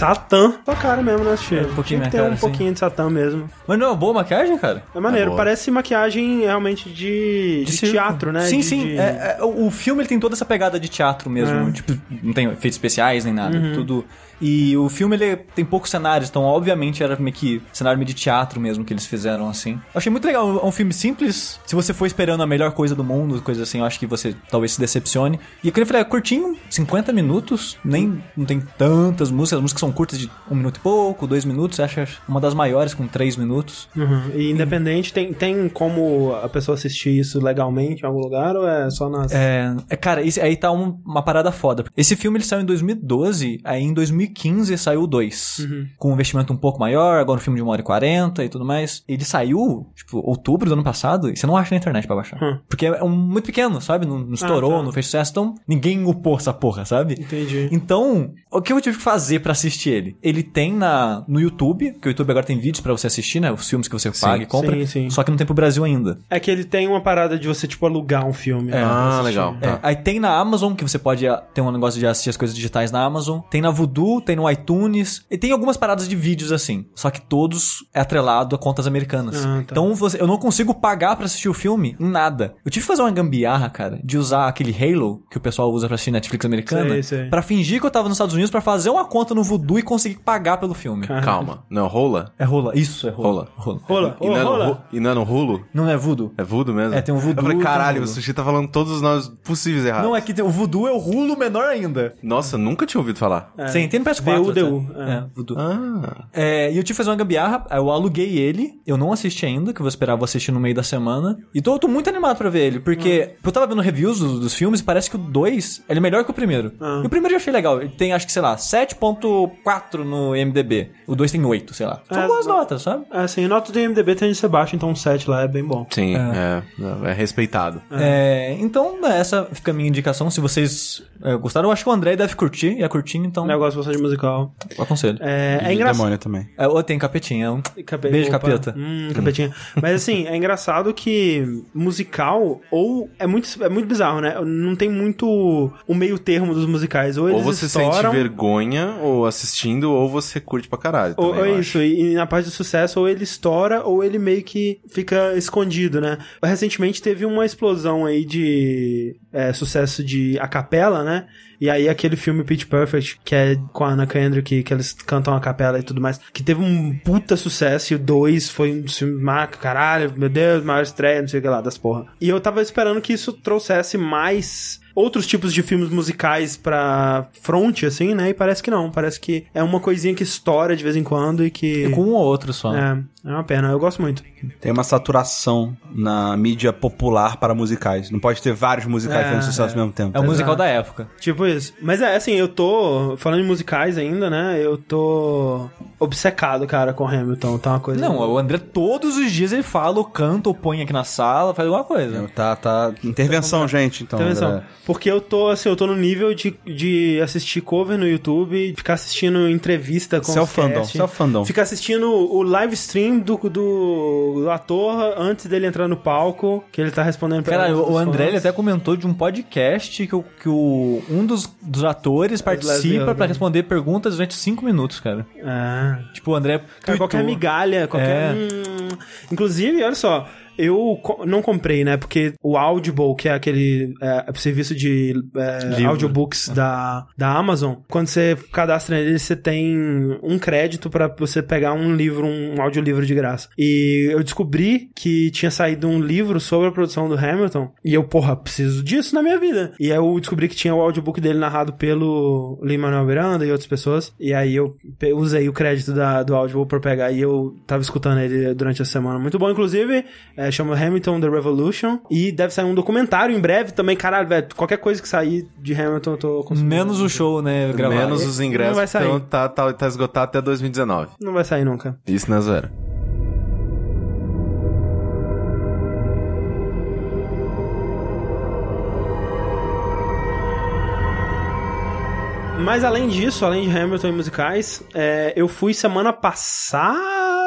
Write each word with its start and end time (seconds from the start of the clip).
Satã. 0.01 0.51
Tua 0.65 0.75
cara 0.75 1.01
mesmo, 1.03 1.23
né, 1.23 1.35
Tio? 1.37 1.61
um 1.61 1.75
pouquinho 1.75 1.99
Tinha 1.99 2.01
que 2.01 2.09
ter 2.09 2.17
minha 2.17 2.23
um 2.23 2.35
cara, 2.35 2.39
pouquinho 2.39 2.73
de 2.73 2.79
Satã 2.79 3.09
mesmo. 3.09 3.47
Mas 3.67 3.77
não 3.77 3.85
é 3.85 3.89
uma 3.89 3.95
boa 3.95 4.13
maquiagem, 4.13 4.57
cara? 4.57 4.83
É 4.95 4.99
maneiro, 4.99 5.27
boa. 5.27 5.37
parece 5.37 5.69
maquiagem 5.69 6.41
realmente 6.41 6.89
de, 6.89 7.63
de, 7.65 7.71
circo. 7.71 7.93
teatro, 7.93 8.31
né? 8.31 8.41
Sim, 8.47 8.57
De- 8.57 8.63
sim. 8.63 8.79
de- 8.87 8.97
É, 8.97 9.37
é, 9.39 9.43
o 9.43 9.69
filme 9.69 10.01
ele 10.01 10.09
tem 10.09 10.19
toda 10.19 10.33
essa 10.33 10.43
pegada 10.45 10.79
de 10.79 10.89
teatro 10.89 11.29
mesmo. 11.29 11.69
É. 11.69 11.71
Tipo, 11.71 11.93
não 12.23 12.33
tem 12.33 12.45
efeitos 12.47 12.75
especiais 12.77 13.25
nem 13.25 13.33
nada. 13.33 13.57
Tudo. 13.75 14.03
E 14.41 14.75
o 14.77 14.89
filme 14.89 15.15
ele 15.15 15.35
tem 15.37 15.63
poucos 15.63 15.89
cenários, 15.89 16.29
então 16.29 16.43
obviamente 16.43 17.03
era 17.03 17.15
meio 17.17 17.35
que 17.35 17.61
cenário 17.71 18.03
de 18.03 18.13
teatro 18.13 18.59
mesmo 18.59 18.83
que 18.83 18.91
eles 18.93 19.05
fizeram 19.05 19.47
assim. 19.49 19.73
Eu 19.93 19.97
achei 19.97 20.11
muito 20.11 20.25
legal, 20.25 20.59
é 20.59 20.65
um 20.65 20.71
filme 20.71 20.91
simples. 20.93 21.59
Se 21.65 21.75
você 21.75 21.93
for 21.93 22.05
esperando 22.05 22.41
a 22.41 22.47
melhor 22.47 22.71
coisa 22.71 22.95
do 22.95 23.03
mundo, 23.03 23.41
coisa 23.41 23.63
assim, 23.63 23.79
eu 23.79 23.85
acho 23.85 23.99
que 23.99 24.07
você 24.07 24.35
talvez 24.49 24.73
se 24.73 24.79
decepcione. 24.79 25.39
E 25.63 25.67
eu 25.75 25.85
falei, 25.85 26.01
é 26.01 26.05
curtinho, 26.05 26.57
50 26.69 27.13
minutos, 27.13 27.77
nem 27.85 28.21
não 28.35 28.45
tem 28.45 28.59
tantas 28.77 29.29
músicas, 29.31 29.57
as 29.57 29.61
músicas 29.61 29.79
são 29.79 29.91
curtas 29.91 30.17
de 30.19 30.29
um 30.49 30.55
minuto 30.55 30.77
e 30.77 30.79
pouco, 30.79 31.27
dois 31.27 31.45
minutos, 31.45 31.77
eu 31.79 31.85
acho 31.85 32.01
uma 32.27 32.39
das 32.41 32.53
maiores 32.53 32.93
com 32.93 33.07
três 33.07 33.35
minutos. 33.37 33.87
Uhum. 33.95 34.31
E 34.35 34.49
independente, 34.51 35.13
tem, 35.13 35.33
tem 35.33 35.69
como 35.69 36.33
a 36.41 36.49
pessoa 36.49 36.75
assistir 36.75 37.19
isso 37.19 37.39
legalmente 37.43 38.03
em 38.03 38.05
algum 38.05 38.19
lugar 38.19 38.55
ou 38.55 38.67
é 38.67 38.89
só 38.89 39.09
nas. 39.09 39.31
É, 39.31 39.75
é, 39.89 39.95
cara, 39.95 40.21
esse- 40.23 40.41
aí 40.41 40.55
tá 40.55 40.71
um- 40.71 40.99
uma 41.05 41.21
parada 41.23 41.51
foda. 41.51 41.85
Esse 41.95 42.15
filme 42.15 42.37
ele 42.37 42.45
saiu 42.45 42.61
em 42.61 42.65
2012, 42.65 43.59
aí 43.63 43.81
em 43.83 43.93
2015 43.93 44.30
saiu 44.77 45.03
o 45.03 45.07
2. 45.07 45.67
Com 45.97 46.09
um 46.09 46.13
investimento 46.13 46.51
um 46.53 46.57
pouco 46.57 46.79
maior, 46.79 47.19
agora 47.19 47.39
um 47.39 47.41
filme 47.41 47.57
de 47.57 47.63
1 47.63 47.67
hora 47.67 47.81
e 47.81 47.83
40 47.83 48.43
e 48.43 48.49
tudo 48.49 48.65
mais. 48.65 49.03
Ele 49.07 49.23
saiu, 49.23 49.87
tipo, 49.95 50.19
outubro 50.19 50.67
do 50.69 50.73
ano 50.73 50.83
passado, 50.83 51.29
e 51.29 51.35
você 51.35 51.45
não 51.47 51.57
acha 51.57 51.73
na 51.73 51.77
internet 51.77 52.07
pra 52.07 52.15
baixar. 52.15 52.41
Hum. 52.41 52.59
Porque 52.67 52.85
é 52.85 53.03
um, 53.03 53.09
muito 53.09 53.45
pequeno, 53.45 53.81
sabe? 53.81 54.05
Não, 54.05 54.19
não 54.19 54.33
estourou, 54.33 54.77
tá. 54.77 54.83
não 54.83 54.91
fez 54.91 55.05
sucesso, 55.05 55.31
então 55.31 55.55
ninguém 55.67 56.05
upou 56.05 56.35
essa 56.37 56.53
porra, 56.53 56.85
sabe? 56.85 57.13
Entendi. 57.19 57.69
Então, 57.71 58.31
o 58.51 58.61
que 58.61 58.71
eu 58.73 58.81
tive 58.81 58.97
que 58.97 59.03
fazer 59.03 59.39
pra 59.39 59.51
assistir 59.51 59.89
ele? 59.91 60.17
Ele 60.21 60.43
tem 60.43 60.73
na, 60.73 61.23
no 61.27 61.39
YouTube, 61.39 61.93
que 62.01 62.07
o 62.07 62.09
YouTube 62.09 62.29
agora 62.31 62.45
tem 62.45 62.57
vídeos 62.57 62.81
pra 62.81 62.91
você 62.91 63.07
assistir, 63.07 63.39
né? 63.39 63.51
Os 63.51 63.67
filmes 63.69 63.87
que 63.87 63.93
você 63.93 64.11
paga 64.11 64.43
e 64.43 64.45
compra. 64.45 64.75
sim, 64.75 64.85
sim. 64.85 65.09
Só 65.09 65.23
que 65.23 65.29
não 65.31 65.37
tem 65.37 65.45
pro 65.45 65.53
Brasil 65.55 65.83
ainda. 65.83 66.19
É 66.29 66.39
que 66.39 66.49
ele 66.51 66.63
tem 66.63 66.87
uma 66.87 67.01
parada 67.01 67.37
de 67.37 67.47
você, 67.47 67.67
tipo, 67.67 67.85
alugar 67.85 68.25
um 68.27 68.33
filme. 68.33 68.71
né, 68.71 68.79
pra 68.81 68.89
Ah, 69.17 69.21
legal. 69.21 69.55
É, 69.61 69.67
Tá. 69.71 69.79
aí 69.83 69.95
tem 69.95 70.19
na 70.19 70.35
Amazon, 70.37 70.73
que 70.73 70.83
você 70.83 70.99
pode 70.99 71.27
ah, 71.27 71.37
ter 71.53 71.61
um 71.61 71.71
negócio 71.71 71.99
de 71.99 72.05
assistir 72.05 72.29
as 72.29 72.37
coisas 72.37 72.55
digitais 72.55 72.91
na 72.91 73.03
Amazon. 73.03 73.39
Tem 73.49 73.61
na 73.61 73.69
Voodoo, 73.71 74.20
tem 74.21 74.35
no 74.35 74.49
iTunes. 74.49 75.25
E 75.29 75.37
tem 75.37 75.51
algumas 75.51 75.77
paradas 75.77 76.07
de 76.07 76.15
vídeos 76.15 76.51
assim. 76.51 76.85
Só 76.95 77.09
que 77.09 77.21
todos 77.21 77.85
é 77.93 77.99
atrelado 78.01 78.55
a 78.55 78.59
contas 78.59 78.87
americanas. 78.87 79.45
Ah, 79.45 79.55
tá. 79.57 79.65
Então 79.71 79.93
você, 79.95 80.21
eu 80.21 80.27
não 80.27 80.37
consigo 80.37 80.73
pagar 80.73 81.15
pra 81.15 81.25
assistir 81.25 81.49
o 81.49 81.53
filme 81.53 81.95
em 81.99 82.09
nada. 82.09 82.53
Eu 82.63 82.71
tive 82.71 82.83
que 82.83 82.87
fazer 82.87 83.01
uma 83.01 83.11
gambiarra, 83.11 83.69
cara, 83.69 83.99
de 84.03 84.17
usar 84.17 84.47
aquele 84.47 84.71
Halo 84.73 85.23
que 85.29 85.37
o 85.37 85.41
pessoal 85.41 85.71
usa 85.71 85.87
pra 85.87 85.95
assistir 85.95 86.11
Netflix 86.11 86.45
americana. 86.45 86.95
Pra 87.29 87.41
fingir 87.41 87.79
que 87.79 87.85
eu 87.85 87.91
tava 87.91 88.07
nos 88.07 88.15
Estados 88.15 88.33
Unidos 88.33 88.51
pra 88.51 88.61
fazer 88.61 88.89
uma 88.89 89.05
conta 89.05 89.33
no 89.33 89.43
Voodoo 89.43 89.79
e 89.79 89.83
conseguir 89.83 90.19
pagar 90.19 90.57
pelo 90.57 90.73
filme. 90.73 91.07
Cara. 91.07 91.21
Calma. 91.21 91.63
Não, 91.69 91.87
rola? 91.87 92.31
É 92.37 92.43
rola. 92.43 92.71
Isso, 92.75 93.07
é 93.07 93.11
rola. 93.11 93.47
Rola. 93.55 93.79
Rola, 93.83 94.17
E 94.21 94.27
não, 94.27 94.35
é 94.37 94.43
no, 94.43 94.49
rola. 94.49 94.65
ru- 94.65 94.77
e 94.93 94.99
não 94.99 95.09
é 95.09 95.13
no 95.13 95.23
Rulo? 95.23 95.65
Não 95.73 95.89
é 95.89 95.97
Voodoo? 95.97 96.33
É 96.37 96.43
Voodoo 96.43 96.73
mesmo? 96.75 96.93
É, 96.95 97.01
tem 97.01 97.13
um 97.13 97.17
Voodoo, 97.17 97.39
Eu 97.43 97.49
falei, 97.49 97.57
caralho, 97.59 98.03
o. 98.03 98.07
Sushi 98.07 98.33
tá 98.33 98.43
falando 98.43 98.67
todos 98.69 98.91
os 98.91 99.01
nomes 99.01 99.27
possíveis 99.43 99.85
errados. 99.85 100.07
Não, 100.07 100.15
é 100.15 100.21
que 100.21 100.33
tem- 100.33 100.43
o 100.43 100.49
Voodoo 100.49 100.87
é 100.87 100.91
o 100.91 100.97
rulo 100.97 101.37
menor 101.37 101.65
ainda. 101.65 102.13
Nossa, 102.21 102.57
nunca 102.57 102.85
tinha 102.85 102.99
ouvido 102.99 103.17
falar. 103.17 103.51
É. 103.57 103.65
Tem 103.65 103.87
tem 103.87 104.00
no 104.01 104.09
PS4. 104.11 104.43
VUDU, 104.43 104.91
é. 104.97 105.11
É, 105.11 105.23
Voodoo. 105.35 105.57
Ah. 105.59 106.25
É, 106.33 106.71
e 106.71 106.77
eu 106.77 106.83
tive 106.83 106.93
que 106.93 106.97
fazer 106.97 107.09
uma 107.09 107.15
gambiarra, 107.15 107.65
eu 107.71 107.89
aluguei 107.89 108.37
ele, 108.37 108.79
eu 108.85 108.97
não 108.97 109.11
assisti 109.13 109.45
ainda, 109.45 109.73
que 109.73 109.79
eu 109.79 109.83
vou 109.83 109.89
esperar, 109.89 110.15
vou 110.15 110.25
assistir 110.25 110.51
no 110.51 110.59
meio 110.59 110.75
da 110.75 110.83
semana. 110.83 111.37
E 111.53 111.61
tô, 111.61 111.77
tô 111.79 111.87
muito 111.87 112.09
animado 112.09 112.37
pra 112.37 112.49
ver 112.49 112.65
ele, 112.67 112.79
porque 112.79 113.35
eu 113.43 113.51
tava 113.51 113.67
vendo 113.67 113.81
reviews 113.81 114.19
dos, 114.19 114.39
dos 114.39 114.53
filmes 114.53 114.79
e 114.79 114.83
parece 114.83 115.09
que 115.09 115.15
o 115.15 115.19
2 115.19 115.83
ele 115.89 115.99
é 115.99 116.01
melhor 116.01 116.23
que 116.23 116.31
o 116.31 116.33
primeiro. 116.33 116.71
Ah. 116.79 117.01
E 117.03 117.07
o 117.07 117.09
primeiro 117.09 117.33
eu 117.33 117.37
achei 117.37 117.51
legal, 117.53 117.79
ele 117.81 117.89
tem 117.89 118.13
acho 118.13 118.25
que, 118.25 118.31
sei 118.31 118.41
lá, 118.41 118.55
7.4 118.55 120.03
no 120.03 120.31
MDB. 120.35 120.89
O 121.07 121.15
2 121.15 121.31
tem 121.31 121.43
8, 121.43 121.73
sei 121.73 121.85
lá. 121.85 122.01
São 122.09 122.21
É, 122.23 122.27
boas 122.27 122.45
não- 122.45 122.57
notas, 122.57 122.81
sabe? 122.81 123.05
É, 123.11 123.19
assim, 123.21 123.47
nota 123.47 123.71
do 123.71 123.79
IMDB 123.79 124.15
tem 124.15 124.29
de 124.31 124.35
ser 124.35 124.47
baixo, 124.47 124.75
então 124.75 124.89
um 124.89 124.95
7 124.95 125.29
lá 125.29 125.41
é 125.43 125.47
bem 125.47 125.63
bom. 125.63 125.85
Sim, 125.89 126.15
é. 126.15 126.63
É, 127.09 127.13
respeitado. 127.13 127.81
É, 127.91 128.55
então, 128.59 128.99
né, 129.01 129.19
essa 129.19 129.47
fica 129.51 129.71
a 129.71 129.73
minha 129.73 129.87
indicação. 129.89 130.29
Se 130.29 130.39
vocês 130.39 131.03
é, 131.23 131.35
gostaram, 131.35 131.69
eu 131.69 131.73
acho 131.73 131.83
que 131.83 131.89
o 131.89 131.93
André 131.93 132.15
deve 132.15 132.35
curtir, 132.35 132.77
e 132.77 132.83
é 132.83 132.87
curtinho, 132.87 133.25
então 133.25 133.43
Um 133.43 133.47
negócio 133.47 133.77
bastante 133.91 134.01
musical. 134.01 134.55
aconselho. 134.77 135.17
É, 135.21 135.59
é 135.63 135.71
E 135.71 135.75
engraçado. 135.75 135.97
demônio 135.97 136.17
também. 136.17 136.49
É, 136.57 136.67
ou 136.67 136.81
tem 136.83 136.97
capetinha. 136.97 137.51
um- 137.51 137.61
Cape- 137.85 138.09
Beijo, 138.09 138.29
opa. 138.29 138.39
capeta. 138.39 138.73
Hum, 138.77 139.09
capetinha. 139.13 139.53
Mas 139.81 139.95
assim, 139.95 140.25
é 140.27 140.35
engraçado 140.35 140.93
que 140.93 141.43
musical, 141.73 142.61
ou 142.71 143.09
é 143.19 143.27
muito, 143.27 143.47
é 143.63 143.69
muito 143.69 143.87
bizarro, 143.87 144.21
né? 144.21 144.35
Não 144.45 144.75
tem 144.75 144.89
muito 144.89 145.71
o 145.87 145.93
meio 145.95 146.17
termo 146.17 146.53
dos 146.53 146.65
musicais. 146.65 147.17
Ou 147.17 147.29
eles 147.29 147.39
Ou 147.39 147.43
você 147.53 147.65
estouram, 147.65 147.91
sente 148.11 148.15
vergonha 148.15 148.95
ou 149.01 149.25
assistindo, 149.25 149.91
ou 149.91 150.09
você 150.09 150.39
curte 150.39 150.67
pra 150.67 150.77
caralho. 150.77 151.13
Ou, 151.17 151.33
também, 151.33 151.51
ou 151.51 151.57
é 151.57 151.59
isso, 151.59 151.79
e, 151.81 152.11
e 152.11 152.13
na 152.13 152.25
parte 152.27 152.45
do 152.45 152.51
sucesso, 152.51 152.99
ou 152.99 153.07
ele 153.09 153.23
estoura, 153.23 153.83
ou 153.83 154.03
ele 154.03 154.17
meio 154.19 154.43
que 154.43 154.79
fica 154.89 155.33
escondido, 155.35 155.99
né? 155.99 156.17
Recentemente 156.43 157.01
teve 157.01 157.25
uma 157.25 157.45
explosão 157.45 158.05
aí 158.05 158.25
de 158.25 159.15
é, 159.33 159.53
sucesso 159.53 160.03
de 160.03 160.37
a 160.39 160.47
capela, 160.47 161.03
né? 161.03 161.25
E 161.61 161.69
aí 161.69 161.87
aquele 161.87 162.15
filme 162.15 162.43
Pitch 162.43 162.65
Perfect, 162.65 163.19
que 163.23 163.35
é 163.35 163.55
com 163.71 163.83
a 163.83 163.91
Anna 163.91 164.07
Kendrick, 164.07 164.63
que 164.63 164.73
eles 164.73 164.93
cantam 164.93 165.35
a 165.35 165.39
capela 165.39 165.77
e 165.77 165.83
tudo 165.83 166.01
mais, 166.01 166.19
que 166.33 166.41
teve 166.41 166.59
um 166.59 166.97
puta 166.97 167.37
sucesso, 167.37 167.93
e 167.93 167.95
o 167.95 167.99
2 167.99 168.49
foi 168.49 168.71
um 168.71 168.87
filme, 168.87 169.29
ah, 169.29 169.45
caralho, 169.45 170.11
meu 170.17 170.27
Deus, 170.27 170.63
maior 170.63 170.81
estreia, 170.81 171.21
não 171.21 171.27
sei 171.27 171.39
o 171.39 171.43
que 171.43 171.47
lá, 171.47 171.61
das 171.61 171.77
porra. 171.77 172.07
E 172.19 172.27
eu 172.27 172.41
tava 172.41 172.63
esperando 172.63 172.99
que 172.99 173.13
isso 173.13 173.31
trouxesse 173.31 173.95
mais 173.95 174.80
outros 174.95 175.27
tipos 175.27 175.53
de 175.53 175.61
filmes 175.61 175.89
musicais 175.89 176.57
pra 176.57 177.27
front, 177.41 177.83
assim, 177.83 178.13
né? 178.13 178.29
E 178.29 178.33
parece 178.33 178.61
que 178.61 178.71
não. 178.71 178.91
Parece 178.91 179.19
que 179.19 179.45
é 179.53 179.63
uma 179.63 179.79
coisinha 179.79 180.13
que 180.13 180.23
estoura 180.23 180.75
de 180.75 180.83
vez 180.83 180.95
em 180.95 181.03
quando 181.03 181.45
e 181.45 181.49
que. 181.51 181.89
Com 181.89 182.03
um 182.03 182.13
ou 182.13 182.23
outro 182.23 182.53
só. 182.53 182.75
É, 182.75 182.97
é 183.25 183.29
uma 183.29 183.43
pena. 183.43 183.69
Eu 183.69 183.79
gosto 183.79 184.01
muito. 184.01 184.23
Tem 184.59 184.71
uma 184.71 184.83
saturação 184.83 185.75
na 185.93 186.35
mídia 186.35 186.73
popular 186.73 187.37
para 187.37 187.53
musicais. 187.53 188.09
Não 188.09 188.19
pode 188.19 188.41
ter 188.41 188.53
vários 188.53 188.87
musicais 188.87 189.21
É, 189.21 189.29
fazendo 189.29 189.43
sucesso 189.43 189.69
é. 189.69 189.71
ao 189.71 189.85
mesmo 189.85 189.93
tempo. 189.93 190.17
É 190.17 190.19
o 190.19 190.23
musical 190.23 190.55
da 190.55 190.65
época. 190.65 191.07
Tipo 191.19 191.45
isso. 191.45 191.73
Mas 191.81 192.01
é, 192.01 192.15
assim, 192.15 192.33
eu 192.33 192.47
tô. 192.47 193.15
Falando 193.17 193.41
em 193.41 193.47
musicais 193.47 193.97
ainda, 193.97 194.29
né? 194.29 194.59
Eu 194.59 194.77
tô 194.77 195.69
obcecado, 195.99 196.65
cara, 196.65 196.93
com 196.93 197.07
Hamilton. 197.07 197.57
Tá 197.59 197.71
uma 197.71 197.79
coisa. 197.79 198.01
Não, 198.01 198.17
o 198.17 198.37
André 198.37 198.57
todos 198.57 199.17
os 199.17 199.31
dias 199.31 199.51
ele 199.51 199.63
fala, 199.63 199.97
ou 199.97 200.05
canta, 200.05 200.49
ou 200.49 200.55
põe 200.55 200.81
aqui 200.81 200.91
na 200.91 201.03
sala, 201.03 201.53
faz 201.53 201.67
alguma 201.67 201.83
coisa. 201.83 202.27
Tá, 202.35 202.55
tá. 202.55 202.91
Intervenção, 203.03 203.67
gente, 203.67 204.03
então. 204.03 204.19
Intervenção. 204.19 204.49
André. 204.49 204.63
Porque 204.85 205.09
eu 205.09 205.21
tô, 205.21 205.49
assim, 205.49 205.69
eu 205.69 205.75
tô 205.75 205.85
no 205.85 205.95
nível 205.95 206.33
de, 206.33 206.55
de 206.65 207.19
assistir 207.21 207.61
cover 207.61 207.97
no 207.97 208.07
YouTube, 208.07 208.73
ficar 208.75 208.93
assistindo 208.93 209.47
entrevista 209.49 210.19
com 210.19 210.27
os 210.27 210.33
Self-fandom, 210.33 210.73
cast, 210.73 210.97
self-fandom. 210.97 211.45
Ficar 211.45 211.61
assistindo 211.61 212.09
o 212.09 212.41
live 212.41 212.73
stream 212.73 213.19
do, 213.19 213.37
do, 213.37 213.49
do 214.41 214.49
ator 214.49 215.13
antes 215.17 215.45
dele 215.45 215.67
entrar 215.67 215.87
no 215.87 215.95
palco, 215.95 216.63
que 216.71 216.81
ele 216.81 216.91
tá 216.91 217.03
respondendo 217.03 217.43
Cara, 217.43 217.65
perguntas 217.65 217.89
o 217.89 217.97
André 217.97 218.27
ele 218.27 218.37
até 218.37 218.51
comentou 218.51 218.95
de 218.95 219.05
um 219.05 219.13
podcast 219.13 220.07
que, 220.07 220.15
o, 220.15 220.23
que 220.23 220.49
o, 220.49 221.03
um 221.09 221.25
dos, 221.25 221.47
dos 221.61 221.83
atores 221.83 222.41
participa 222.41 222.73
Leslie 222.73 222.99
pra 222.99 223.11
Odom. 223.11 223.25
responder 223.25 223.63
perguntas 223.63 224.15
durante 224.15 224.33
cinco 224.33 224.65
minutos, 224.65 224.99
cara. 224.99 225.25
Ah. 225.43 225.99
Tipo, 226.13 226.31
o 226.31 226.35
André. 226.35 226.61
Cara, 226.81 226.97
qualquer 226.97 227.23
migalha, 227.23 227.87
qualquer. 227.87 228.31
É. 228.31 228.33
Hum. 228.33 228.97
Inclusive, 229.31 229.83
olha 229.83 229.95
só. 229.95 230.27
Eu 230.63 230.99
co- 231.01 231.25
não 231.25 231.41
comprei, 231.41 231.83
né? 231.83 231.97
Porque 231.97 232.33
o 232.41 232.57
Audible, 232.57 233.15
que 233.17 233.27
é 233.29 233.33
aquele 233.33 233.93
é, 234.01 234.25
serviço 234.35 234.75
de 234.75 235.13
é, 235.35 235.83
audiobooks 235.85 236.49
da, 236.49 237.05
da 237.17 237.29
Amazon, 237.35 237.75
quando 237.89 238.07
você 238.07 238.37
cadastra 238.51 238.95
nele, 238.97 239.17
você 239.19 239.35
tem 239.35 239.75
um 240.23 240.37
crédito 240.39 240.89
pra 240.89 241.07
você 241.17 241.41
pegar 241.41 241.73
um 241.73 241.95
livro, 241.95 242.25
um 242.25 242.61
audiolivro 242.61 243.05
de 243.05 243.13
graça. 243.15 243.49
E 243.57 244.09
eu 244.11 244.23
descobri 244.23 244.89
que 244.95 245.31
tinha 245.31 245.51
saído 245.51 245.87
um 245.87 245.99
livro 245.99 246.39
sobre 246.39 246.67
a 246.67 246.71
produção 246.71 247.07
do 247.07 247.15
Hamilton. 247.17 247.71
E 247.83 247.93
eu, 247.93 248.03
porra, 248.03 248.35
preciso 248.35 248.83
disso 248.83 249.15
na 249.15 249.23
minha 249.23 249.39
vida. 249.39 249.73
E 249.79 249.91
aí 249.91 249.97
eu 249.97 250.19
descobri 250.19 250.47
que 250.47 250.55
tinha 250.55 250.73
o 250.75 250.81
audiobook 250.81 251.19
dele 251.21 251.39
narrado 251.39 251.73
pelo 251.73 252.59
Lin-Manuel 252.63 253.05
Miranda 253.05 253.45
e 253.45 253.51
outras 253.51 253.67
pessoas. 253.67 254.13
E 254.19 254.33
aí 254.33 254.55
eu 254.55 254.75
usei 255.15 255.47
o 255.49 255.53
crédito 255.53 255.93
da, 255.93 256.23
do 256.23 256.35
Audible 256.35 256.65
pra 256.67 256.79
pegar 256.79 257.11
e 257.11 257.21
eu 257.21 257.55
tava 257.65 257.81
escutando 257.81 258.19
ele 258.19 258.53
durante 258.53 258.81
a 258.81 258.85
semana. 258.85 259.19
Muito 259.19 259.39
bom, 259.39 259.49
inclusive. 259.49 260.05
É, 260.35 260.50
chama 260.51 260.75
Hamilton 260.75 261.19
The 261.19 261.29
Revolution. 261.29 261.99
E 262.09 262.31
deve 262.31 262.53
sair 262.53 262.65
um 262.65 262.75
documentário 262.75 263.35
em 263.35 263.39
breve 263.39 263.71
também. 263.71 263.95
Caralho, 263.95 264.27
velho. 264.27 264.47
Qualquer 264.55 264.77
coisa 264.77 265.01
que 265.01 265.07
sair 265.07 265.47
de 265.59 265.73
Hamilton 265.73 266.11
eu 266.11 266.17
tô 266.17 266.43
consumindo. 266.43 266.69
Menos 266.75 266.99
o 266.99 267.09
show, 267.09 267.41
né? 267.41 267.71
Gravado. 267.73 267.99
Menos 267.99 268.25
os 268.25 268.39
Não 268.39 268.45
ingressos, 268.45 268.75
vai 268.75 268.87
sair. 268.87 269.05
então 269.05 269.19
tá, 269.19 269.47
tá, 269.49 269.71
tá 269.73 269.87
esgotado 269.87 270.25
até 270.25 270.41
2019. 270.41 271.09
Não 271.19 271.33
vai 271.33 271.43
sair 271.43 271.63
nunca. 271.65 271.97
Isso 272.07 272.29
na 272.29 272.39
zoeira. 272.39 272.71
Mas 282.59 282.83
além 282.83 283.07
disso, 283.07 283.43
além 283.43 283.67
de 283.67 283.75
Hamilton 283.75 284.07
e 284.09 284.11
musicais, 284.11 284.83
é, 284.93 285.33
eu 285.35 285.47
fui 285.47 285.73
semana 285.73 286.13
passada, 286.13 286.99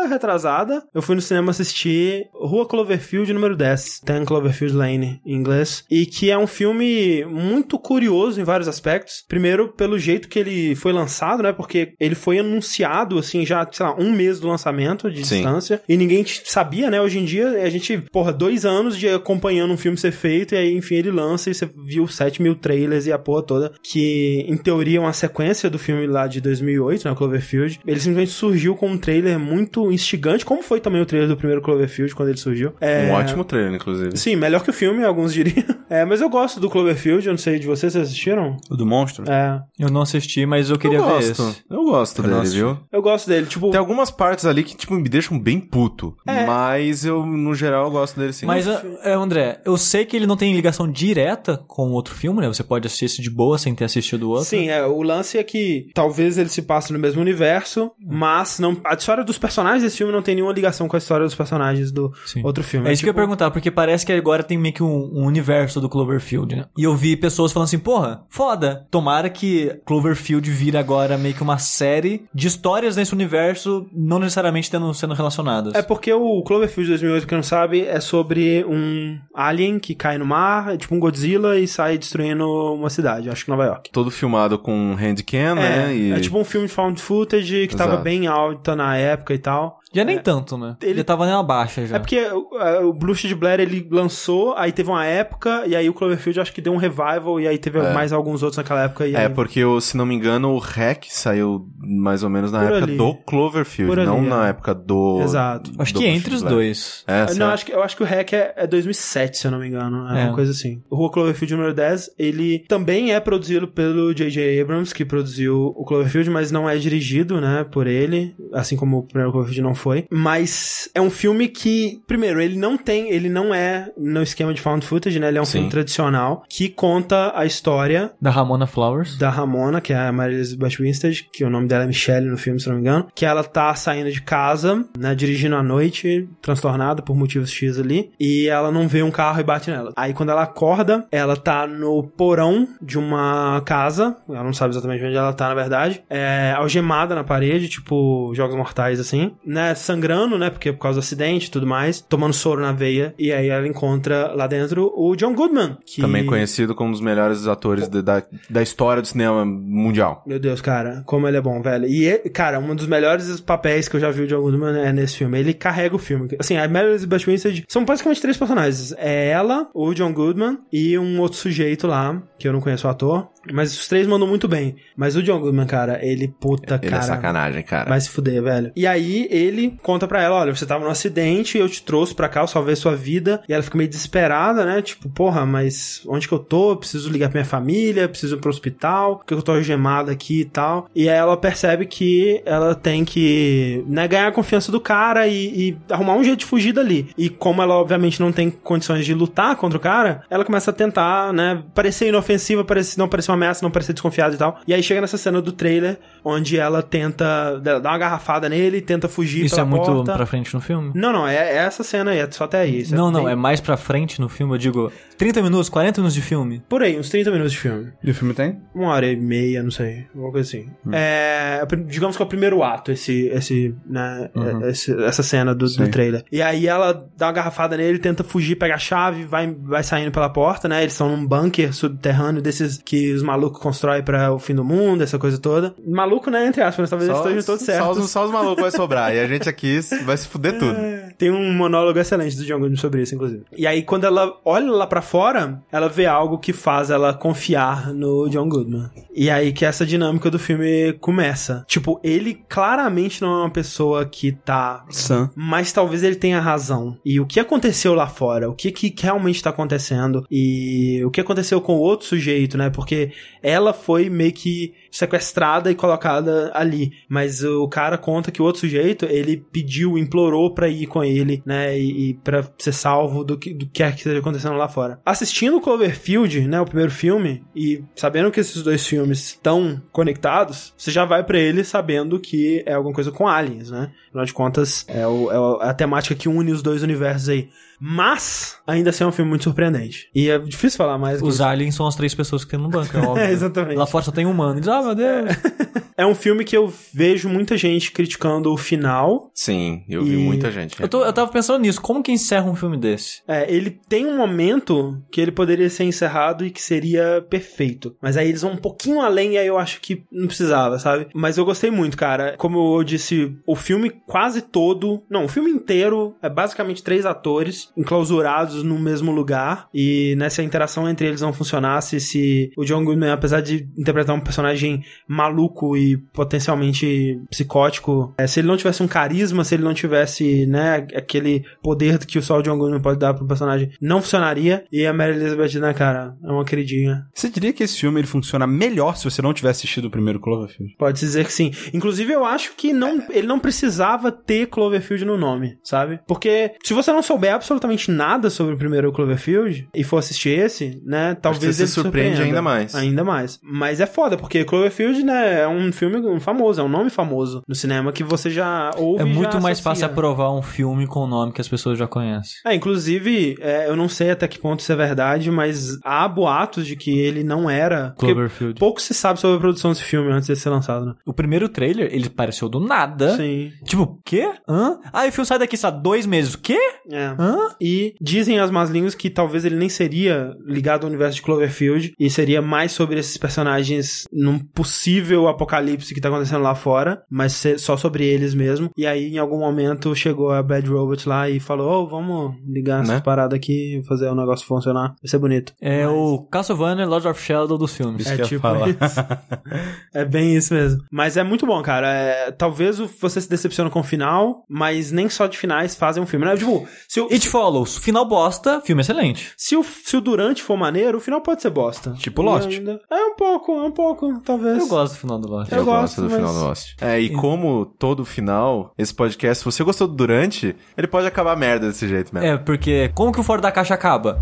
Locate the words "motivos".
137.17-137.51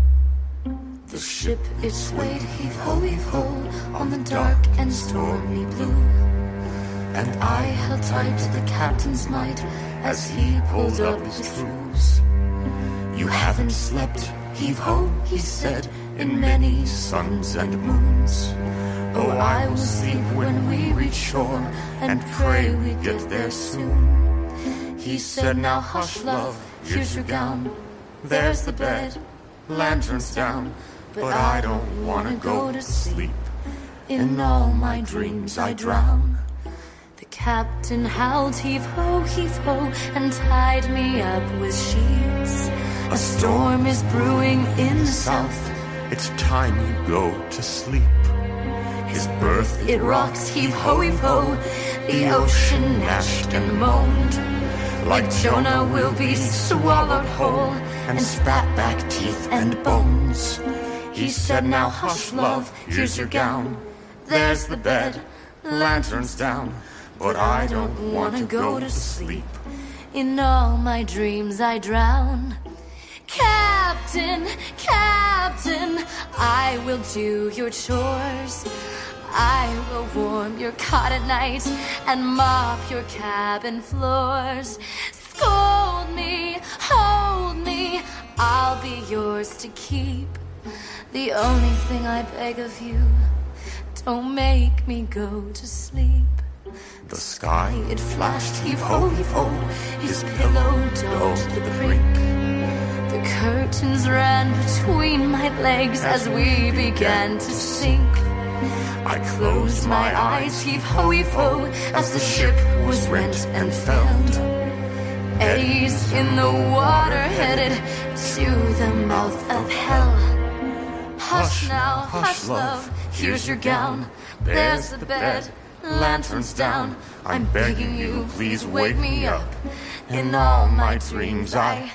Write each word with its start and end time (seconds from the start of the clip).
The 1.11 1.17
ship 1.17 1.59
it 1.83 1.93
swayed, 1.93 2.41
heave 2.59 2.75
ho, 2.85 2.99
heave 3.05 3.21
ho, 3.33 4.01
on 4.01 4.09
the 4.09 4.17
dark 4.33 4.57
and 4.79 4.89
stormy 4.89 5.65
blue. 5.75 5.93
And 7.15 7.27
I 7.41 7.65
held 7.87 8.01
tight 8.01 8.35
to 8.37 8.49
the 8.59 8.61
captain's 8.71 9.27
might 9.29 9.63
as 10.03 10.27
he 10.31 10.59
pulled 10.71 10.99
up 11.01 11.21
his 11.23 11.45
screws. 11.45 12.21
You 13.15 13.27
haven't 13.27 13.71
slept, 13.71 14.31
heave 14.55 14.79
ho, 14.79 15.07
he 15.25 15.37
said, 15.37 15.87
in 16.17 16.39
many 16.39 16.83
suns 16.87 17.55
and 17.55 17.77
moons. 17.85 18.51
Oh, 19.15 19.29
I 19.29 19.67
will 19.67 19.77
sleep 19.77 20.23
when 20.33 20.67
we 20.69 20.91
reach 20.93 21.13
shore 21.13 21.59
and 22.01 22.19
pray 22.31 22.73
we 22.73 22.95
get 23.03 23.29
there 23.29 23.51
soon. 23.51 24.97
He 24.97 25.19
said, 25.19 25.57
Now 25.57 25.79
hush, 25.79 26.23
love, 26.23 26.57
here's 26.83 27.13
your 27.15 27.23
gown. 27.25 27.69
There's 28.23 28.63
the 28.63 28.73
bed, 28.73 29.15
lanterns 29.69 30.33
down. 30.33 30.73
But 31.13 31.33
I 31.33 31.61
don't 31.61 32.07
wanna 32.07 32.35
go 32.37 32.71
to 32.71 32.81
sleep. 32.81 33.29
In 34.09 34.39
all 34.39 34.73
my 34.73 35.01
dreams 35.01 35.59
I 35.59 35.73
drown. 35.73 36.39
The 37.17 37.25
captain 37.25 38.05
howled, 38.05 38.55
heave 38.55 38.85
ho, 38.95 39.19
heave 39.21 39.57
ho, 39.57 39.91
and 40.15 40.33
tied 40.33 40.89
me 40.89 41.21
up 41.21 41.43
with 41.59 41.75
sheets. 41.75 42.69
A 43.11 43.17
storm 43.17 43.85
is 43.85 44.01
brewing 44.03 44.65
in 44.79 44.97
the 44.99 45.05
south. 45.05 45.71
It's 46.11 46.29
time 46.29 46.75
you 46.87 47.07
go 47.07 47.49
to 47.49 47.61
sleep. 47.61 48.22
His 49.13 49.27
birth, 49.39 49.87
it 49.87 50.01
rocks, 50.01 50.49
heave 50.49 50.73
ho, 50.73 50.99
heave 51.01 51.19
ho. 51.19 51.55
The 52.07 52.29
ocean 52.29 52.99
gnashed 52.99 53.53
and 53.53 53.79
moaned. 53.79 54.35
Like 55.07 55.29
Jonah 55.29 55.83
will 55.85 56.13
be 56.13 56.33
swallowed 56.33 57.25
whole 57.37 57.73
and 58.09 58.19
spat 58.19 58.65
back 58.75 58.97
teeth 59.11 59.47
and 59.51 59.81
bones. 59.83 60.59
He 61.13 61.29
said, 61.29 61.63
Now 61.63 61.89
hush, 61.89 62.33
love, 62.33 62.75
here's 62.87 63.15
your 63.15 63.27
gown. 63.27 63.77
There's 64.25 64.65
the 64.65 64.77
bed, 64.77 65.21
lanterns 65.63 66.35
down. 66.35 66.73
But 67.19 67.35
I 67.35 67.67
don't 67.67 68.13
want 68.13 68.35
to 68.37 68.45
go 68.45 68.79
to 68.79 68.89
sleep. 68.89 69.45
In 70.15 70.39
all 70.39 70.75
my 70.75 71.03
dreams 71.03 71.61
I 71.61 71.77
drown. 71.77 72.55
Captain, 73.27 74.47
Captain, 74.77 76.03
I 76.35 76.81
will 76.85 77.01
do 77.13 77.51
your 77.55 77.69
chores. 77.69 78.65
I 79.33 79.67
will 79.89 80.07
warm 80.15 80.59
your 80.59 80.73
cot 80.73 81.11
at 81.11 81.25
night 81.27 81.65
and 82.07 82.25
mop 82.25 82.79
your 82.89 83.03
cabin 83.03 83.81
floors. 83.81 84.77
Scold 85.11 86.09
me, 86.15 86.59
hold 86.79 87.57
me, 87.57 88.01
I'll 88.37 88.81
be 88.81 89.03
yours 89.09 89.57
to 89.57 89.67
keep. 89.69 90.27
The 91.11 91.31
only 91.33 91.75
thing 91.87 92.05
I 92.05 92.23
beg 92.23 92.59
of 92.59 92.79
you, 92.81 93.01
don't 94.05 94.33
make 94.35 94.87
me 94.87 95.03
go 95.09 95.43
to 95.53 95.67
sleep. 95.67 96.23
The 97.09 97.15
sky 97.15 97.71
It 97.89 97.99
flashed, 97.99 98.55
heave 98.63 98.79
ho, 98.79 99.09
heave 99.09 99.31
ho, 99.31 99.45
his 99.99 100.23
pillow 100.37 100.73
domed 101.01 101.51
the 101.51 101.61
brink. 101.77 102.15
The 103.11 103.21
curtains 103.39 104.07
ran 104.09 104.47
between 104.63 105.29
my 105.29 105.49
legs 105.61 106.03
as 106.03 106.27
we 106.29 106.71
began 106.71 107.37
to 107.37 107.51
sink. 107.51 108.32
I 109.05 109.19
closed 109.37 109.87
my 109.87 110.17
eyes, 110.17 110.61
heave 110.61 110.83
ho, 110.83 111.09
heave 111.09 111.31
ho, 111.31 111.65
as 111.93 112.13
the 112.13 112.19
ship 112.19 112.55
was 112.85 113.07
rent 113.07 113.35
and 113.47 113.71
felled. 113.71 114.35
Eddies 115.41 116.11
in 116.13 116.35
the 116.35 116.51
water 116.71 117.21
headed 117.21 117.77
to 118.35 118.45
the 118.79 118.93
mouth 119.07 119.51
of 119.51 119.69
hell. 119.69 120.15
Hush 121.19 121.67
now, 121.67 122.01
hush 122.07 122.47
love, 122.47 122.89
here's 123.11 123.47
your 123.47 123.57
gown. 123.57 124.09
There's 124.43 124.91
the 124.91 125.05
bed, 125.05 125.51
lanterns 125.83 126.53
down. 126.53 126.95
I'm 127.25 127.45
begging 127.51 127.97
you, 127.97 128.25
please 128.29 128.65
wake 128.65 128.97
me 128.97 129.25
up. 129.25 129.47
In 130.09 130.33
all 130.33 130.67
my 130.67 130.97
dreams 130.97 131.55
I 131.55 131.91